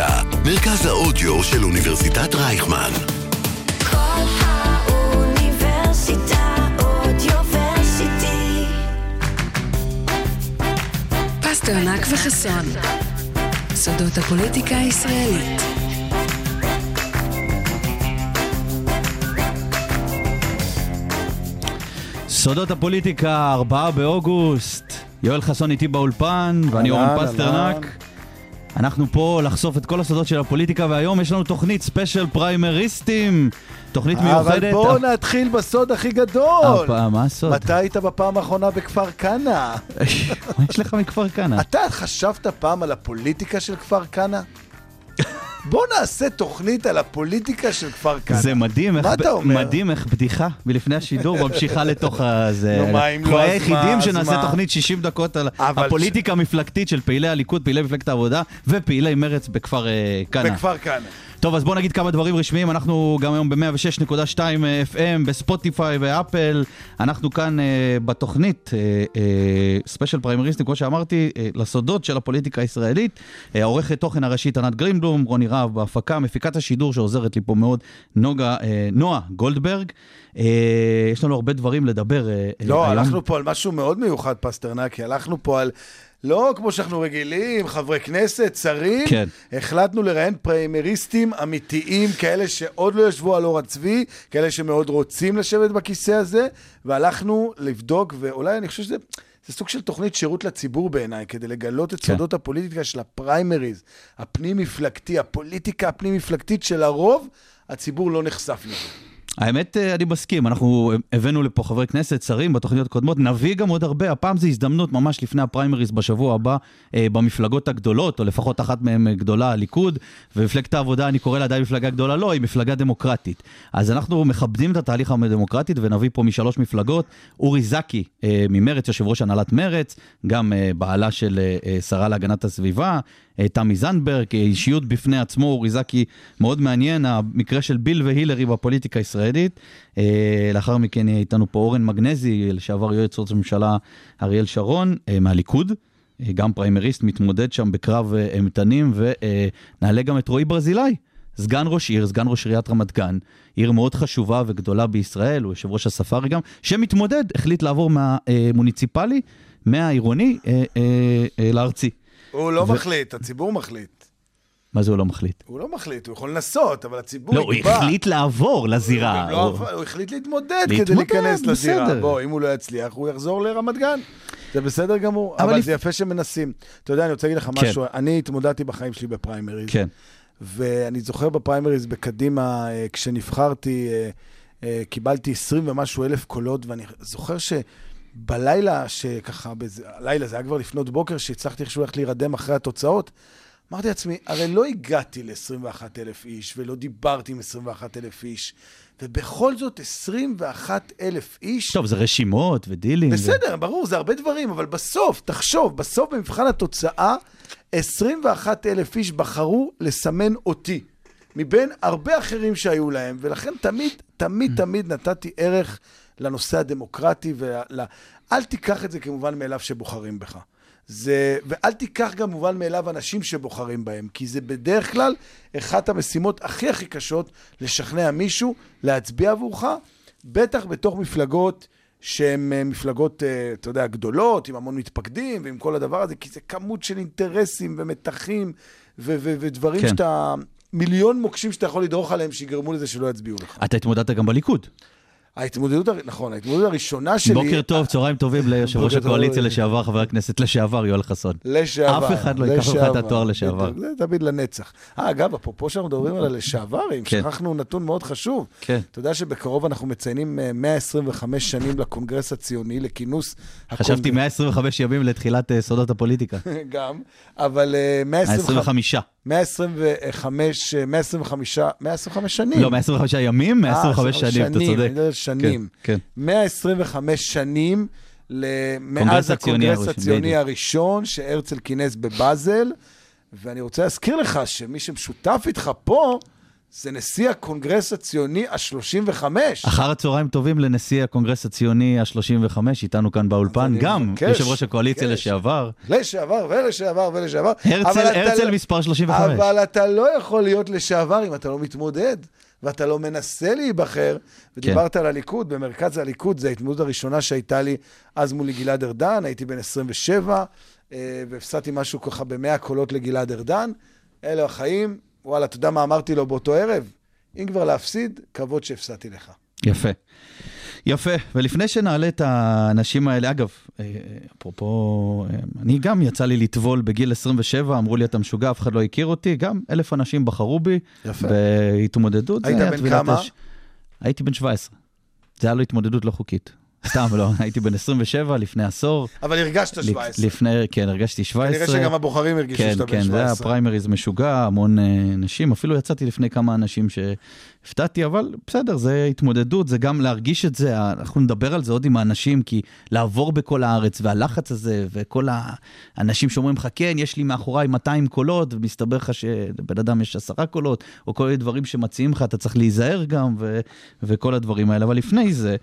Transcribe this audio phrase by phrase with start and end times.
[0.00, 2.90] הפוליטיקה, מרכז האודיו של אוניברסיטת רייכמן.
[3.90, 5.56] כל האוניברסיטה
[6.78, 8.64] אודיוורסיטי.
[11.40, 12.64] פסטרנק וחסון.
[13.74, 15.60] סודות הפוליטיקה הישראלית.
[22.28, 24.84] סודות הפוליטיקה, 4 באוגוסט.
[25.22, 27.99] יואל חסון איתי באולפן, ואני אורן פסטרנק.
[28.76, 33.50] אנחנו פה לחשוף את כל הסודות של הפוליטיקה, והיום יש לנו תוכנית special פריימריסטים.
[33.92, 34.46] תוכנית מיוחדת.
[34.46, 36.84] אבל בואו נתחיל בסוד הכי גדול.
[36.84, 37.52] הפעם, מה הסוד?
[37.52, 39.74] מתי היית בפעם האחרונה בכפר כנא?
[40.58, 41.60] מה יש לך מכפר כנא?
[41.60, 44.40] אתה חשבת פעם על הפוליטיקה של כפר כנא?
[45.64, 48.36] בוא נעשה תוכנית על הפוליטיקה של כפר כנא.
[48.36, 49.54] זה מדהים, איך, מה אתה אומר?
[49.54, 52.76] מדהים איך בדיחה מלפני השידור ממשיכה לתוך הזה.
[52.78, 54.42] נו, מה, אם לא, אז היחידים מה, שנעשה אז מה?
[54.42, 59.86] תוכנית 60 דקות על הפוליטיקה המפלגתית של פעילי הליכוד, פעילי מפלגת העבודה ופעילי מרץ בכפר
[59.88, 60.50] אה, כנא.
[60.50, 61.06] בכפר כנא.
[61.40, 62.70] טוב, אז בואו נגיד כמה דברים רשמיים.
[62.70, 64.38] אנחנו גם היום ב-106.2
[64.92, 66.64] FM, בספוטיפיי ואפל.
[67.00, 67.64] אנחנו כאן אה,
[68.04, 68.70] בתוכנית,
[69.86, 73.20] special פריימריסטים, כמו שאמרתי, אה, לסודות של הפוליטיקה הישראלית.
[73.54, 77.80] אה, העורכת תוכן הראשית ענת גרינבלום, רוני רהב בהפקה, מפיקת השידור שעוזרת לי פה מאוד,
[78.16, 79.92] נוגה, אה, נועה גולדברג.
[80.38, 80.44] אה,
[81.12, 82.98] יש לנו הרבה דברים לדבר אה, לא, היום.
[82.98, 85.04] הלכנו פה על משהו מאוד מיוחד, פסטרנקי.
[85.04, 85.70] הלכנו פה על...
[86.24, 89.08] לא כמו שאנחנו רגילים, חברי כנסת, שרים.
[89.08, 89.28] כן.
[89.52, 95.70] החלטנו לראיין פריימריסטים אמיתיים, כאלה שעוד לא ישבו על עור הצבי, כאלה שמאוד רוצים לשבת
[95.70, 96.46] בכיסא הזה,
[96.84, 98.96] והלכנו לבדוק, ואולי אני חושב שזה...
[99.46, 102.06] זה סוג של תוכנית שירות לציבור בעיניי, כדי לגלות את כן.
[102.06, 103.82] סודות הפוליטיקה של הפריימריז,
[104.18, 107.28] הפנים-מפלגתי, הפוליטיקה הפנים-מפלגתית שלרוב
[107.68, 108.76] הציבור לא נחשף לזה.
[109.40, 113.84] האמת, אה, אני מסכים, אנחנו הבאנו לפה חברי כנסת, שרים בתוכניות קודמות, נביא גם עוד
[113.84, 116.56] הרבה, הפעם זו הזדמנות ממש לפני הפריימריז בשבוע הבא
[116.94, 119.98] אה, במפלגות הגדולות, או לפחות אחת מהן אה, גדולה, הליכוד,
[120.36, 123.42] ומפלגת העבודה, אני קורא לה עדיין מפלגה גדולה, לא, היא מפלגה דמוקרטית.
[123.72, 127.04] אז אנחנו מכבדים את התהליך הדמוקרטי ונביא פה משלוש מפלגות,
[127.40, 129.96] אורי זקי אה, ממרץ, יושב ראש הנהלת מרץ,
[130.26, 133.00] גם אה, בעלה של אה, אה, שרה להגנת הסביבה, אה,
[133.48, 136.04] תמי זנדברג, אה, אישיות בפני עצמו, אורי זקי
[136.40, 139.60] מאוד מעניין, המקרה של ביל והילרי בפוליטיקה הישראלית.
[139.98, 143.76] אה, לאחר מכן יהיה איתנו פה אורן מגנזי, לשעבר יועץ ראש הממשלה
[144.22, 145.72] אריאל שרון, אה, מהליכוד.
[146.22, 150.96] אה, גם פריימריסט, מתמודד שם בקרב אה, אימתנים, ונעלה גם את רועי ברזילי,
[151.36, 153.18] סגן ראש עיר, סגן ראש עיריית רמת גן,
[153.56, 159.20] עיר מאוד חשובה וגדולה בישראל, הוא יושב ראש הספארי גם, שמתמודד, החליט לעבור מהמוניציפלי,
[159.66, 161.90] מהעירוני, אה, אה, אה, לארצי.
[162.30, 164.04] הוא לא ו- מחליט, הציבור מחליט.
[164.72, 165.42] מה זה הוא לא מחליט?
[165.46, 167.76] הוא לא מחליט, הוא יכול לנסות, אבל הציבור לא, הוא יקבע.
[167.76, 169.22] החליט לעבור לזירה.
[169.22, 171.94] הוא, לא, הוא- הוא החליט להתמודד כדי להתמודד, להיכנס לזירה.
[171.94, 174.00] בוא, אם הוא לא יצליח, הוא יחזור לרמת גן.
[174.54, 176.52] זה בסדר גמור, אבל אבל, לפ- זה יפה שמנסים.
[176.84, 177.68] אתה יודע, אני רוצה להגיד לך כן.
[177.68, 177.84] משהו.
[177.94, 179.68] אני התמודדתי בחיים שלי בפריימריז.
[179.70, 179.88] כן.
[180.40, 184.10] ואני זוכר בפריימריז בקדימה, אה, כשנבחרתי, אה,
[184.64, 187.36] אה, קיבלתי 20 ומשהו אלף קולות, ואני זוכר
[188.14, 189.52] שבלילה, שככה,
[189.84, 193.10] הלילה, זה היה כבר לפנות בוקר, שהצלחתי איכשהו ללכת להירדם אחרי התוצאות,
[193.72, 198.54] אמרתי לעצמי, הרי לא הגעתי ל-21 אלף איש, ולא דיברתי עם 21 אלף איש,
[199.02, 201.72] ובכל זאת 21 אלף איש...
[201.72, 203.10] טוב, זה רשימות ודילים.
[203.10, 207.16] ו- בסדר, ברור, זה הרבה דברים, אבל בסוף, תחשוב, בסוף במבחן התוצאה,
[207.72, 210.80] 21 אלף איש בחרו לסמן אותי,
[211.36, 215.78] מבין הרבה אחרים שהיו להם, ולכן תמיד, תמיד, תמיד נתתי ערך
[216.20, 217.80] לנושא הדמוקרטי, ול...
[218.32, 220.38] אל תיקח את זה כמובן מאליו שבוחרים בך.
[220.86, 225.14] זה, ואל תיקח גם מובן מאליו אנשים שבוחרים בהם, כי זה בדרך כלל
[225.56, 227.30] אחת המשימות הכי הכי קשות
[227.60, 229.64] לשכנע מישהו להצביע עבורך,
[230.24, 231.68] בטח בתוך מפלגות
[232.00, 236.28] שהן אה, מפלגות, אה, אתה יודע, גדולות, עם המון מתפקדים ועם כל הדבר הזה, כי
[236.28, 238.52] זה כמות של אינטרסים ומתחים
[238.98, 239.88] ו- ו- ודברים כן.
[239.88, 240.34] שאתה...
[240.72, 243.58] מיליון מוקשים שאתה יכול לדרוך עליהם שיגרמו לזה שלא יצביעו לך.
[243.64, 244.66] אתה התמודדת גם בליכוד.
[245.36, 247.34] ההתמודדות, נכון, ההתמודדות הראשונה שלי...
[247.34, 248.94] בוקר טוב, צהריים טובים ליושב ראש.
[248.94, 251.34] הקואליציה לשעבר, חבר הכנסת לשעבר, יואל חסון.
[251.44, 252.06] לשעבר.
[252.06, 253.70] אף אחד לא ייקח ממך את התואר לשעבר.
[253.78, 254.72] זה תמיד לנצח.
[254.98, 257.20] אה, אגב, אפרופו שאנחנו מדברים על הלשעברים, כן.
[257.22, 258.46] שכחנו נתון מאוד חשוב.
[258.60, 258.80] כן.
[258.90, 263.36] אתה יודע שבקרוב אנחנו מציינים אה, 125 שנים לקונגרס הציוני, לכינוס...
[263.74, 266.36] חשבתי הקונג- 125 ימים לתחילת אה, סודות הפוליטיקה.
[266.68, 267.00] גם,
[267.38, 268.50] אבל אה, 125...
[268.50, 268.94] 125.
[269.26, 272.60] 125, אה, 125, 125 שנים.
[272.60, 274.90] לא, 125 ימים, אה, 125 שנים, אתה צודק.
[274.96, 275.68] אני שנים.
[275.82, 277.86] כן, 125 שנים
[278.80, 280.36] מאז הקונגרס הציוני.
[280.36, 282.72] הראשון שהרצל כינס בבאזל,
[283.32, 286.18] ואני רוצה להזכיר לך שמי שמשותף איתך פה,
[286.72, 289.24] זה נשיא הקונגרס הציוני ה-35.
[289.66, 295.08] אחר הצהריים טובים לנשיא הקונגרס הציוני ה-35, איתנו כאן באולפן, גם מבקש, יושב ראש הקואליציה
[295.08, 295.20] מבקש.
[295.20, 295.70] לשעבר.
[295.88, 297.52] לשעבר ולשעבר ולשעבר.
[297.64, 299.40] אבל הרצל, אתה הרצל לא- מספר 35.
[299.40, 302.16] אבל אתה לא יכול להיות לשעבר אם אתה לא מתמודד,
[302.62, 304.16] ואתה לא מנסה להיבחר.
[304.56, 307.76] ודיברת על הליכוד, במרכז הליכוד, זו ההתמודדות הראשונה שהייתה לי
[308.16, 310.44] אז מול גלעד ארדן, הייתי בן 27,
[310.92, 313.70] אה, והפסדתי משהו ככה במאה קולות לגלעד ארדן.
[314.24, 316.90] אלו החיים, וואלה, אתה יודע מה אמרתי לו באותו ערב?
[317.38, 319.30] אם כבר להפסיד, כבוד שהפסדתי לך.
[319.66, 319.88] יפה.
[320.86, 323.48] יפה, ולפני שנעלה את האנשים האלה, אגב,
[323.80, 323.84] אה,
[324.38, 328.72] אפרופו, אה, אני גם יצא לי לטבול בגיל 27, אמרו לי אתה משוגע, אף אחד
[328.72, 331.28] לא הכיר אותי, גם אלף אנשים בחרו בי יפה.
[331.28, 332.46] בהתמודדות.
[332.46, 333.20] היית בן כמה?
[333.20, 333.32] אש.
[334.00, 334.76] הייתי בן 17.
[335.40, 336.52] זה היה לו התמודדות לא חוקית.
[336.86, 339.08] סתם, לא, הייתי בן 27 לפני עשור.
[339.22, 340.26] אבל הרגשת לפ- 17.
[340.26, 341.66] לפני, כן, הרגשתי 17.
[341.66, 343.18] כנראה שגם הבוחרים הרגישו כן, שאתה בן כן, 17.
[343.18, 344.84] זה היה פריימריז משוגע, המון אה,
[345.18, 350.54] נשים, אפילו יצאתי לפני כמה אנשים שהפתעתי, אבל בסדר, זה התמודדות, זה גם להרגיש את
[350.54, 352.60] זה, אנחנו נדבר על זה עוד עם האנשים, כי
[352.90, 355.28] לעבור בכל הארץ, והלחץ הזה, וכל
[355.96, 360.46] האנשים שאומרים לך, כן, יש לי מאחוריי 200 קולות, ומסתבר לך שלבן אדם יש עשרה
[360.46, 363.60] קולות, או כל מיני דברים שמציעים לך, אתה צריך להיזהר גם, ו-
[364.02, 364.84] וכל הדברים האלה.
[364.84, 365.56] אבל לפני זה,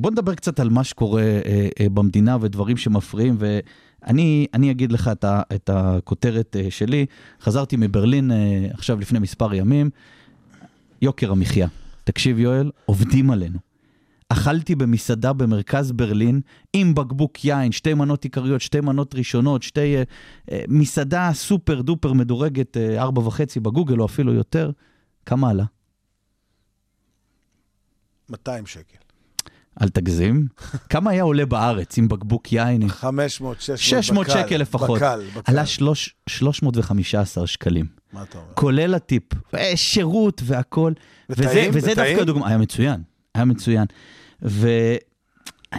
[0.00, 5.08] בוא נדבר קצת על מה שקורה אה, אה, במדינה ודברים שמפריעים, ואני אני אגיד לך
[5.12, 7.06] את, ה, את הכותרת אה, שלי.
[7.40, 9.90] חזרתי מברלין אה, עכשיו לפני מספר ימים,
[11.02, 11.68] יוקר המחיה.
[12.04, 13.58] תקשיב יואל, עובדים עלינו.
[14.28, 16.40] אכלתי במסעדה במרכז ברלין
[16.72, 19.96] עם בקבוק יין, שתי מנות עיקריות, שתי מנות ראשונות, שתי...
[19.96, 20.02] אה,
[20.52, 24.70] אה, מסעדה סופר דופר מדורגת, אה, ארבע וחצי בגוגל או אפילו יותר.
[25.26, 25.64] כמה עלה?
[28.28, 29.03] 200 שקל.
[29.82, 30.46] אל תגזים.
[30.90, 32.82] כמה היה עולה בארץ עם בקבוק יין?
[32.82, 34.98] עם 500, 600, 600 בקל, שקל לפחות.
[34.98, 35.52] בקל, בקל.
[35.52, 38.48] עלה שלוש- 315 שקלים, מה אתה אומר?
[38.54, 39.22] כולל הטיפ,
[39.54, 40.92] אה, שירות והכל.
[41.30, 41.70] וזה, וטעים?
[41.74, 42.08] וזה וטעים?
[42.16, 43.02] דווקא דוגמה, היה מצוין,
[43.34, 43.84] היה מצוין.
[44.42, 44.68] ואני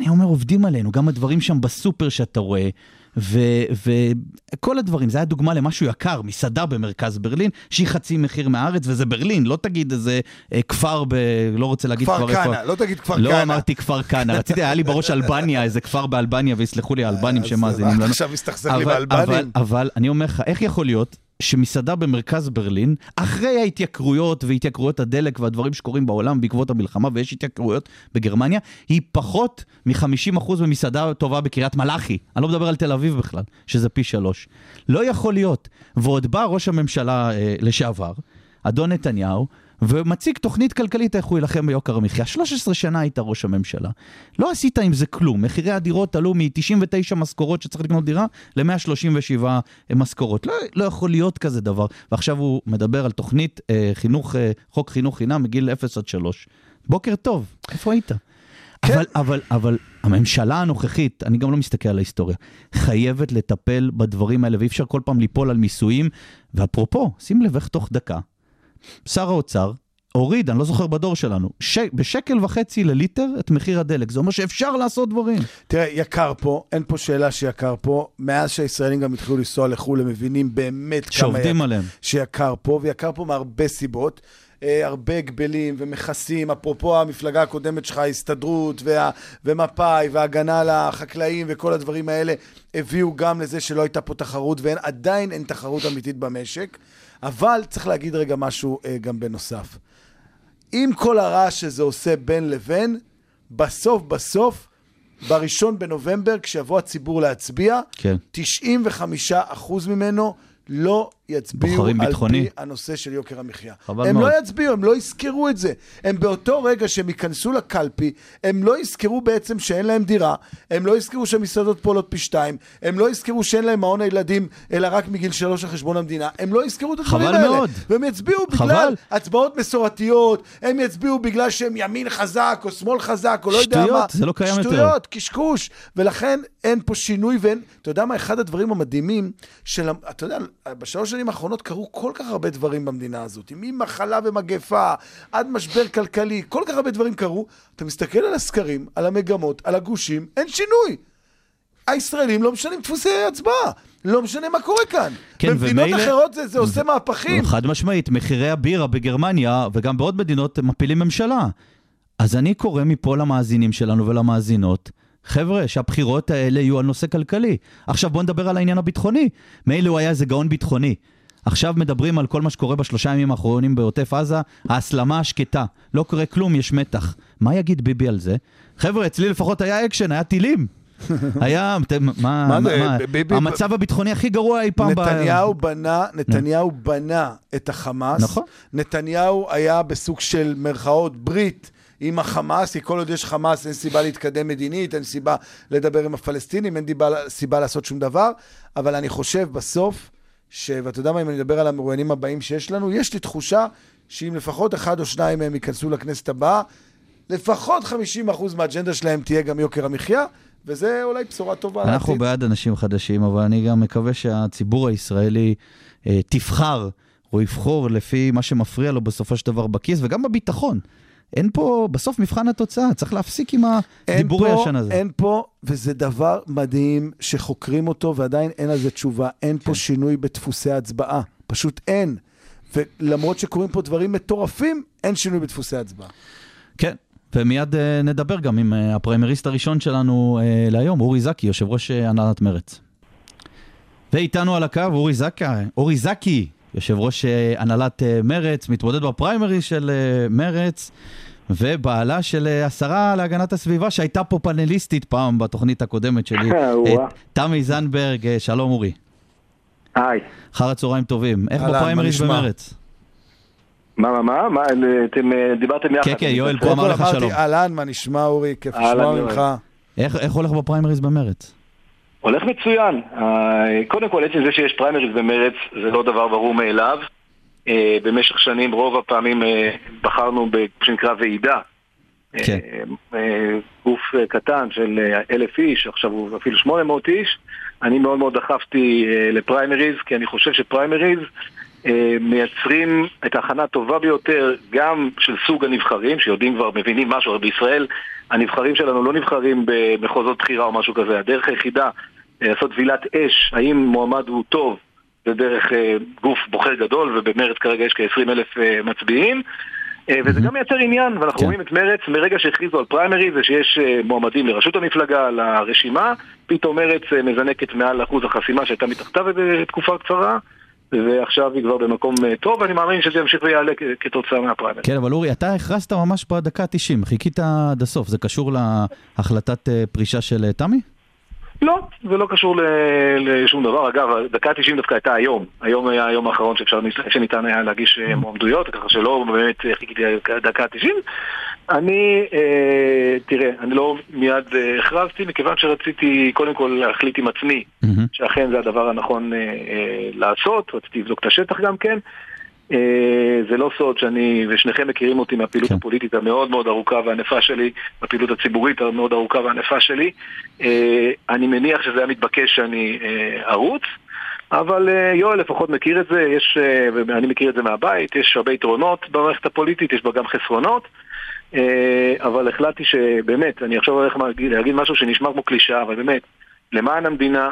[0.09, 2.69] אומר, עובדים עלינו, גם הדברים שם בסופר שאתה רואה,
[3.17, 9.05] וכל הדברים, זה היה דוגמה למשהו יקר, מסעדה במרכז ברלין, שהיא חצי מחיר מהארץ, וזה
[9.05, 10.19] ברלין, לא תגיד איזה
[10.53, 11.15] אה, כפר ב...
[11.57, 12.43] לא רוצה להגיד כפר איפה.
[12.43, 13.41] כנא, לא תגיד כפר לא כנא.
[13.41, 17.49] אמרתי כפר כנא, רציתי, היה לי בראש אלבניה, איזה כפר באלבניה, ויסלחו לי האלבנים אז
[17.49, 18.05] שמאזינים לנו.
[18.05, 19.23] עכשיו מסתכסך לי באלבנים.
[19.23, 25.39] אבל, אבל אני אומר לך, איך יכול להיות שמסעדה במרכז ברלין, אחרי ההתייקרויות והתייקרויות הדלק
[25.39, 28.59] והדברים שקורים בעולם בעקבות המלחמה, ויש התייקרויות בגרמניה,
[28.89, 32.17] היא פחות מ-50% ממסעדה טובה בקריית מלאכי.
[32.35, 34.47] אני לא מדבר על תל אביב בכלל, שזה פי שלוש.
[34.89, 35.69] לא יכול להיות.
[35.97, 38.13] ועוד בא ראש הממשלה אה, לשעבר,
[38.63, 39.47] אדון נתניהו,
[39.81, 42.25] ומציג תוכנית כלכלית איך הוא יילחם ביוקר המחיה.
[42.25, 43.89] 13 שנה היית ראש הממשלה.
[44.39, 45.41] לא עשית עם זה כלום.
[45.41, 48.25] מחירי הדירות עלו מ-99 משכורות שצריך לקנות דירה
[48.55, 49.45] ל-137
[49.95, 50.45] משכורות.
[50.45, 51.85] לא, לא יכול להיות כזה דבר.
[52.11, 56.47] ועכשיו הוא מדבר על תוכנית אה, חינוך, אה, חוק חינוך חינם מגיל 0 עד 3.
[56.87, 58.11] בוקר טוב, איפה היית?
[58.83, 62.35] אבל, אבל, אבל הממשלה הנוכחית, אני גם לא מסתכל על ההיסטוריה,
[62.73, 66.09] חייבת לטפל בדברים האלה, ואי אפשר כל פעם ליפול על מיסויים.
[66.53, 68.19] ואפרופו, שים לב איך תוך דקה,
[69.05, 69.71] שר האוצר
[70.15, 71.77] הוריד, אני לא זוכר בדור שלנו, ש...
[71.93, 74.11] בשקל וחצי לליטר את מחיר הדלק.
[74.11, 75.39] זה אומר שאפשר לעשות דברים.
[75.67, 78.07] תראה, יקר פה, אין פה שאלה שיקר פה.
[78.19, 81.83] מאז שהישראלים גם התחילו לנסוע לחו"ל, הם מבינים באמת כמה שעובדים עליהם.
[82.01, 84.21] שיקר פה, ויקר פה מהרבה סיבות.
[84.63, 89.09] אה, הרבה הגבלים ומכסים, אפרופו המפלגה הקודמת שלך, ההסתדרות וה,
[89.45, 92.33] ומפא"י והגנה על החקלאים וכל הדברים האלה,
[92.73, 96.77] הביאו גם לזה שלא הייתה פה תחרות, ועדיין אין תחרות אמיתית במשק.
[97.25, 99.77] אבל צריך להגיד רגע משהו אה, גם בנוסף.
[100.71, 102.99] עם כל הרעש שזה עושה בין לבין,
[103.51, 104.67] בסוף בסוף,
[105.27, 108.15] בראשון בנובמבר, כשיבוא הציבור להצביע, כן.
[108.37, 109.33] 95%
[109.87, 110.35] ממנו
[110.69, 112.43] לא יצביעו על ביטחוני.
[112.43, 113.73] פי הנושא של יוקר המחיה.
[113.85, 114.25] חבל הם מאוד.
[114.27, 115.73] לא יצביעו, הם לא יזכרו את זה.
[116.03, 118.13] הם באותו רגע שהם ייכנסו לקלפי,
[118.43, 120.35] הם לא יזכרו בעצם שאין להם דירה,
[120.71, 124.87] הם לא יזכרו שהמסעדות פועלות פי שתיים, הם לא יזכרו שאין להם מעון הילדים, אלא
[124.91, 126.29] רק מגיל שלוש על חשבון המדינה.
[126.39, 127.49] הם לא יזכרו את הדברים חבל האלה.
[127.49, 127.69] מאוד.
[127.89, 128.95] והם יצביעו בגלל חבל.
[129.11, 133.85] הצבעות מסורתיות, הם יצביעו בגלל שהם ימין חזק, או שמאל חזק, או לא יודע מה.
[133.85, 134.69] שטויות, זה לא קיים יותר.
[134.69, 135.69] שטויות, קשקוש.
[135.95, 137.61] ולכן אין פה שינוי ואין...
[137.81, 139.31] אתה יודע מה, אחד הדברים המדהימים
[139.65, 139.89] של...
[140.09, 140.37] אתה יודע,
[140.69, 143.51] בשלוש שנים האחרונות קרו כל כך הרבה דברים במדינה הזאת.
[143.55, 144.93] ממחלה ומגפה,
[145.31, 147.45] עד משבר כלכלי, כל כך הרבה דברים קרו.
[147.75, 150.97] אתה מסתכל על הסקרים, על המגמות, על הגושים, אין שינוי.
[151.87, 153.71] הישראלים לא משנים דפוסי הצבעה.
[154.05, 155.13] לא משנה מה קורה כאן.
[155.39, 157.45] כן, במדינות ומילא- אחרות זה, זה עושה מהפכים.
[157.45, 161.47] חד משמעית, מחירי הבירה בגרמניה וגם בעוד מדינות מפילים ממשלה.
[162.19, 164.91] אז אני קורא מפה למאזינים שלנו ולמאזינות,
[165.25, 167.57] חבר'ה, שהבחירות האלה יהיו על נושא כלכלי.
[167.87, 169.29] עכשיו בואו נדבר על העניין הביטחוני.
[169.67, 170.95] מילא הוא היה איזה גאון ביטחוני.
[171.45, 174.35] עכשיו מדברים על כל מה שקורה בשלושה ימים האחרונים בעוטף עזה,
[174.69, 175.65] ההסלמה השקטה.
[175.93, 177.15] לא קורה כלום, יש מתח.
[177.39, 178.35] מה יגיד ביבי על זה?
[178.77, 180.67] חבר'ה, אצלי לפחות היה אקשן, היה טילים.
[181.41, 182.11] היה, מה,
[182.47, 184.95] מה מה, ביבי- המצב הביטחוני הכי גרוע אי פעם.
[184.95, 188.21] ב- נתניהו בנה, נתניהו בנה את החמאס.
[188.23, 188.43] נכון.
[188.73, 194.01] נתניהו היה בסוג של מירכאות ברית עם החמאס, כי כל עוד יש חמאס אין סיבה
[194.01, 195.35] להתקדם מדינית, אין סיבה
[195.71, 198.31] לדבר עם הפלסטינים, אין דיבה, סיבה לעשות שום דבר,
[198.75, 200.11] אבל אני חושב בסוף,
[200.49, 200.71] ש...
[200.83, 203.65] ואתה יודע מה, אם אני מדבר על המרואיינים הבאים שיש לנו, יש לי תחושה
[204.09, 206.61] שאם לפחות אחד או שניים מהם ייכנסו לכנסת הבאה,
[207.29, 210.25] לפחות 50% מהאג'נדה שלהם תהיה גם יוקר המחיה,
[210.65, 212.19] וזה אולי בשורה טובה אנחנו לעתיד.
[212.19, 215.55] בעד אנשים חדשים, אבל אני גם מקווה שהציבור הישראלי
[216.07, 216.89] אה, תבחר,
[217.33, 220.79] או יבחור לפי מה שמפריע לו בסופו של דבר בכיס, וגם בביטחון.
[221.33, 223.63] אין פה, בסוף מבחן התוצאה, צריך להפסיק עם
[224.07, 224.93] הדיבור הישן הזה.
[224.93, 229.29] אין פה, וזה דבר מדהים שחוקרים אותו ועדיין אין על זה תשובה.
[229.41, 229.63] אין כן.
[229.63, 231.21] פה שינוי בדפוסי ההצבעה.
[231.47, 232.17] פשוט אין.
[232.75, 236.09] ולמרות שקורים פה דברים מטורפים, אין שינוי בדפוסי ההצבעה.
[236.77, 236.95] כן,
[237.35, 241.91] ומיד אה, נדבר גם עם אה, הפריימריסט הראשון שלנו אה, להיום, אורי זקי, יושב ראש
[241.91, 242.79] הנהלת מרצ.
[244.13, 245.45] ואיתנו על הקו אורי זקי,
[245.77, 250.91] אורי זקי, יושב ראש אה, הנהלת אה, מרצ, מתמודד בפריימריס של אה, מרצ,
[251.49, 256.49] ובעלה של השרה להגנת הסביבה, שהייתה פה פאנליסטית פעם בתוכנית הקודמת שלי,
[257.33, 258.91] תמי זנדברג, שלום אורי.
[259.95, 260.19] היי.
[260.55, 261.45] אחר הצהריים טובים.
[261.51, 261.61] איך
[261.97, 262.27] נשמע?
[262.27, 262.73] במרצ?
[263.97, 264.49] מה, מה, מה?
[264.49, 264.63] מה,
[265.05, 265.29] אתם
[265.59, 266.03] דיברתם יחד.
[266.03, 266.59] כן, כן, יואל.
[266.59, 267.31] פה אמר לך אמרתי, שלום.
[267.31, 268.55] אהלן, מה נשמע אורי?
[268.61, 269.15] כיף לשמוע.
[269.21, 269.41] ממך.
[269.97, 271.54] איך איך הולך בפריימריס במרצ?
[272.25, 273.01] הולך מצוין.
[273.17, 276.99] אה, קודם כל, עצם זה שיש פריימריז במרץ זה לא דבר ברור מאליו.
[277.67, 281.59] אה, במשך שנים, רוב הפעמים אה, בחרנו במה שנקרא ועידה.
[282.37, 282.59] כן.
[283.85, 284.99] גוף קטן של
[285.31, 287.37] אלף איש, עכשיו הוא אפילו 800 איש.
[287.83, 291.19] אני מאוד מאוד דחפתי לפריימריז, כי אני חושב שפריימריז
[292.21, 297.87] מייצרים את ההכנה הטובה ביותר גם של סוג הנבחרים, שיודעים כבר, מבינים משהו, אבל בישראל
[298.31, 301.19] הנבחרים שלנו לא נבחרים במחוזות בחירה או משהו כזה.
[301.19, 301.89] הדרך היחידה
[302.41, 304.77] אה, לעשות טבילת אש, האם מועמד הוא טוב,
[305.25, 309.41] זה דרך אה, גוף בוחר גדול, ובמרץ כרגע יש כ-20 אלף אה, מצביעים.
[310.09, 311.45] אה, וזה גם מייצר עניין, ואנחנו כן.
[311.45, 316.13] רואים את מרץ מרגע שהכריזו על פריימריז ושיש אה, מועמדים לראשות המפלגה, לרשימה,
[316.47, 320.37] פתאום מרץ אה, מזנקת מעל אחוז החסימה שהייתה מתחתיו בתקופה קצרה,
[320.91, 324.85] ועכשיו היא כבר במקום אה, טוב, ואני מאמין שזה ימשיך ויעלה כתוצאה מהפריימריז.
[324.85, 328.07] כן, אבל אורי, אתה הכרזת ממש בדקה ה-90, חיכית עד הסוף.
[328.07, 328.51] זה קשור
[329.17, 330.81] להחלטת אה, פרישה של אה, תמי?
[331.61, 332.55] לא, זה לא קשור
[333.19, 333.89] לשום דבר.
[333.89, 335.45] אגב, דקה 90 דווקא הייתה היום.
[335.61, 340.01] היום היה היום האחרון שאפשר, שניתן היה להגיש אה, מועמדויות, ככה שלא באמת חיכיתי
[340.43, 340.95] דקה 90.
[341.69, 347.63] אני, אה, תראה, אני לא מיד אה, הכרזתי, מכיוון שרציתי קודם כל להחליט עם עצמי.
[348.11, 351.97] שאכן זה הדבר הנכון אה, אה, לעשות, רציתי לבדוק את השטח גם כן.
[352.71, 355.75] אה, זה לא סוד שאני, ושניכם מכירים אותי מהפעילות כן.
[355.75, 360.11] הפוליטית המאוד מאוד ארוכה והענפה שלי, מהפעילות הציבורית המאוד ארוכה והענפה שלי.
[360.61, 363.81] אה, אני מניח שזה היה מתבקש שאני אה, ארוץ.
[364.51, 366.57] אבל יואל לפחות מכיר את זה, יש,
[366.93, 370.87] ואני מכיר את זה מהבית, יש הרבה יתרונות במערכת הפוליטית, יש בה גם חסרונות.
[372.19, 376.21] אבל החלטתי שבאמת, אני עכשיו הולך להגיד, להגיד משהו שנשמע כמו קלישאה, אבל באמת,
[376.73, 377.51] למען המדינה,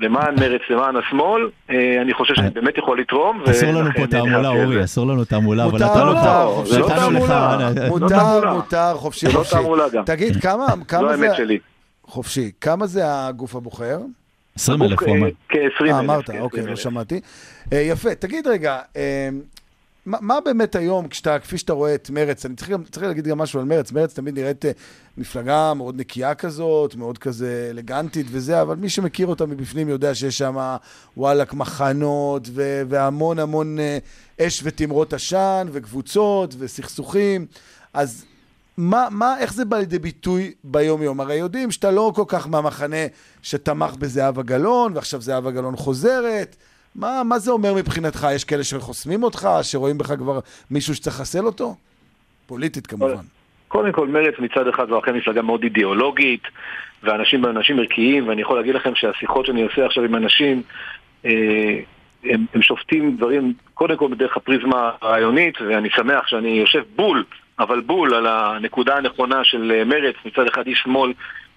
[0.00, 3.42] למען מרץ, למען השמאל, אה, אני חושב שאני באמת יכול לתרום.
[3.50, 4.84] אסור לנו פה תעמולה, אורי.
[4.84, 6.24] אסור לנו תעמולה, אבל נתנו לא, לך...
[6.24, 7.70] לא נתנו לך- תעמולה.
[7.82, 8.52] אה, מותר.
[8.54, 9.54] מותר, חופשי, לא חופשי.
[9.54, 10.04] תעמולה גם.
[10.04, 11.24] תגיד, כמה, זו כמה זה...
[11.26, 11.58] האמת שלי.
[12.04, 12.50] חופשי.
[12.60, 13.98] כמה זה הגוף הבוחר?
[14.56, 15.28] 20 אלף, הוא אמר.
[15.48, 15.90] כ-20 אלף.
[15.92, 16.76] אה, אמרת, כ-20 אוקיי, לא.
[16.76, 17.20] שמעתי.
[17.72, 19.28] אה, יפה, תגיד רגע, אה,
[20.06, 23.60] מה באמת היום, כשאתה, כפי שאתה רואה את מרץ, אני צריך צריך להגיד גם משהו
[23.60, 24.70] על מרץ, מרץ תמיד נראית אה,
[25.18, 30.38] מפלגה מאוד נקייה כזאת, מאוד כזה אלגנטית וזה, אבל מי שמכיר אותה מבפנים יודע שיש
[30.38, 30.76] שם
[31.16, 33.98] וואלאק מחנות, ו- והמון המון אה,
[34.40, 37.46] אש ותמרות עשן, וקבוצות, וסכסוכים,
[37.92, 38.24] אז...
[38.76, 41.20] מה, מה, איך זה בא לידי ביטוי ביום-יום?
[41.20, 43.06] הרי יודעים שאתה לא כל כך מהמחנה
[43.42, 46.56] שתמך בזהבה גלאון, ועכשיו זהבה גלאון חוזרת.
[46.96, 48.26] מה, מה זה אומר מבחינתך?
[48.34, 51.74] יש כאלה שחוסמים אותך, שרואים בך כבר מישהו שצריך לחסל אותו?
[52.46, 53.24] פוליטית כמובן.
[53.68, 56.42] קודם כל, מרצ מצד אחד זו אכן מפלגה מאוד אידיאולוגית,
[57.02, 60.62] ואנשים אנשים ערכיים, ואני יכול להגיד לכם שהשיחות שאני עושה עכשיו עם אנשים,
[61.24, 61.30] אה,
[62.24, 67.24] הם, הם שופטים דברים, קודם כל בדרך הפריזמה הרעיונית, ואני שמח שאני יושב בול,
[67.58, 71.12] אבל בול על הנקודה הנכונה של אה, מרצ, מצד אחד איש שמאל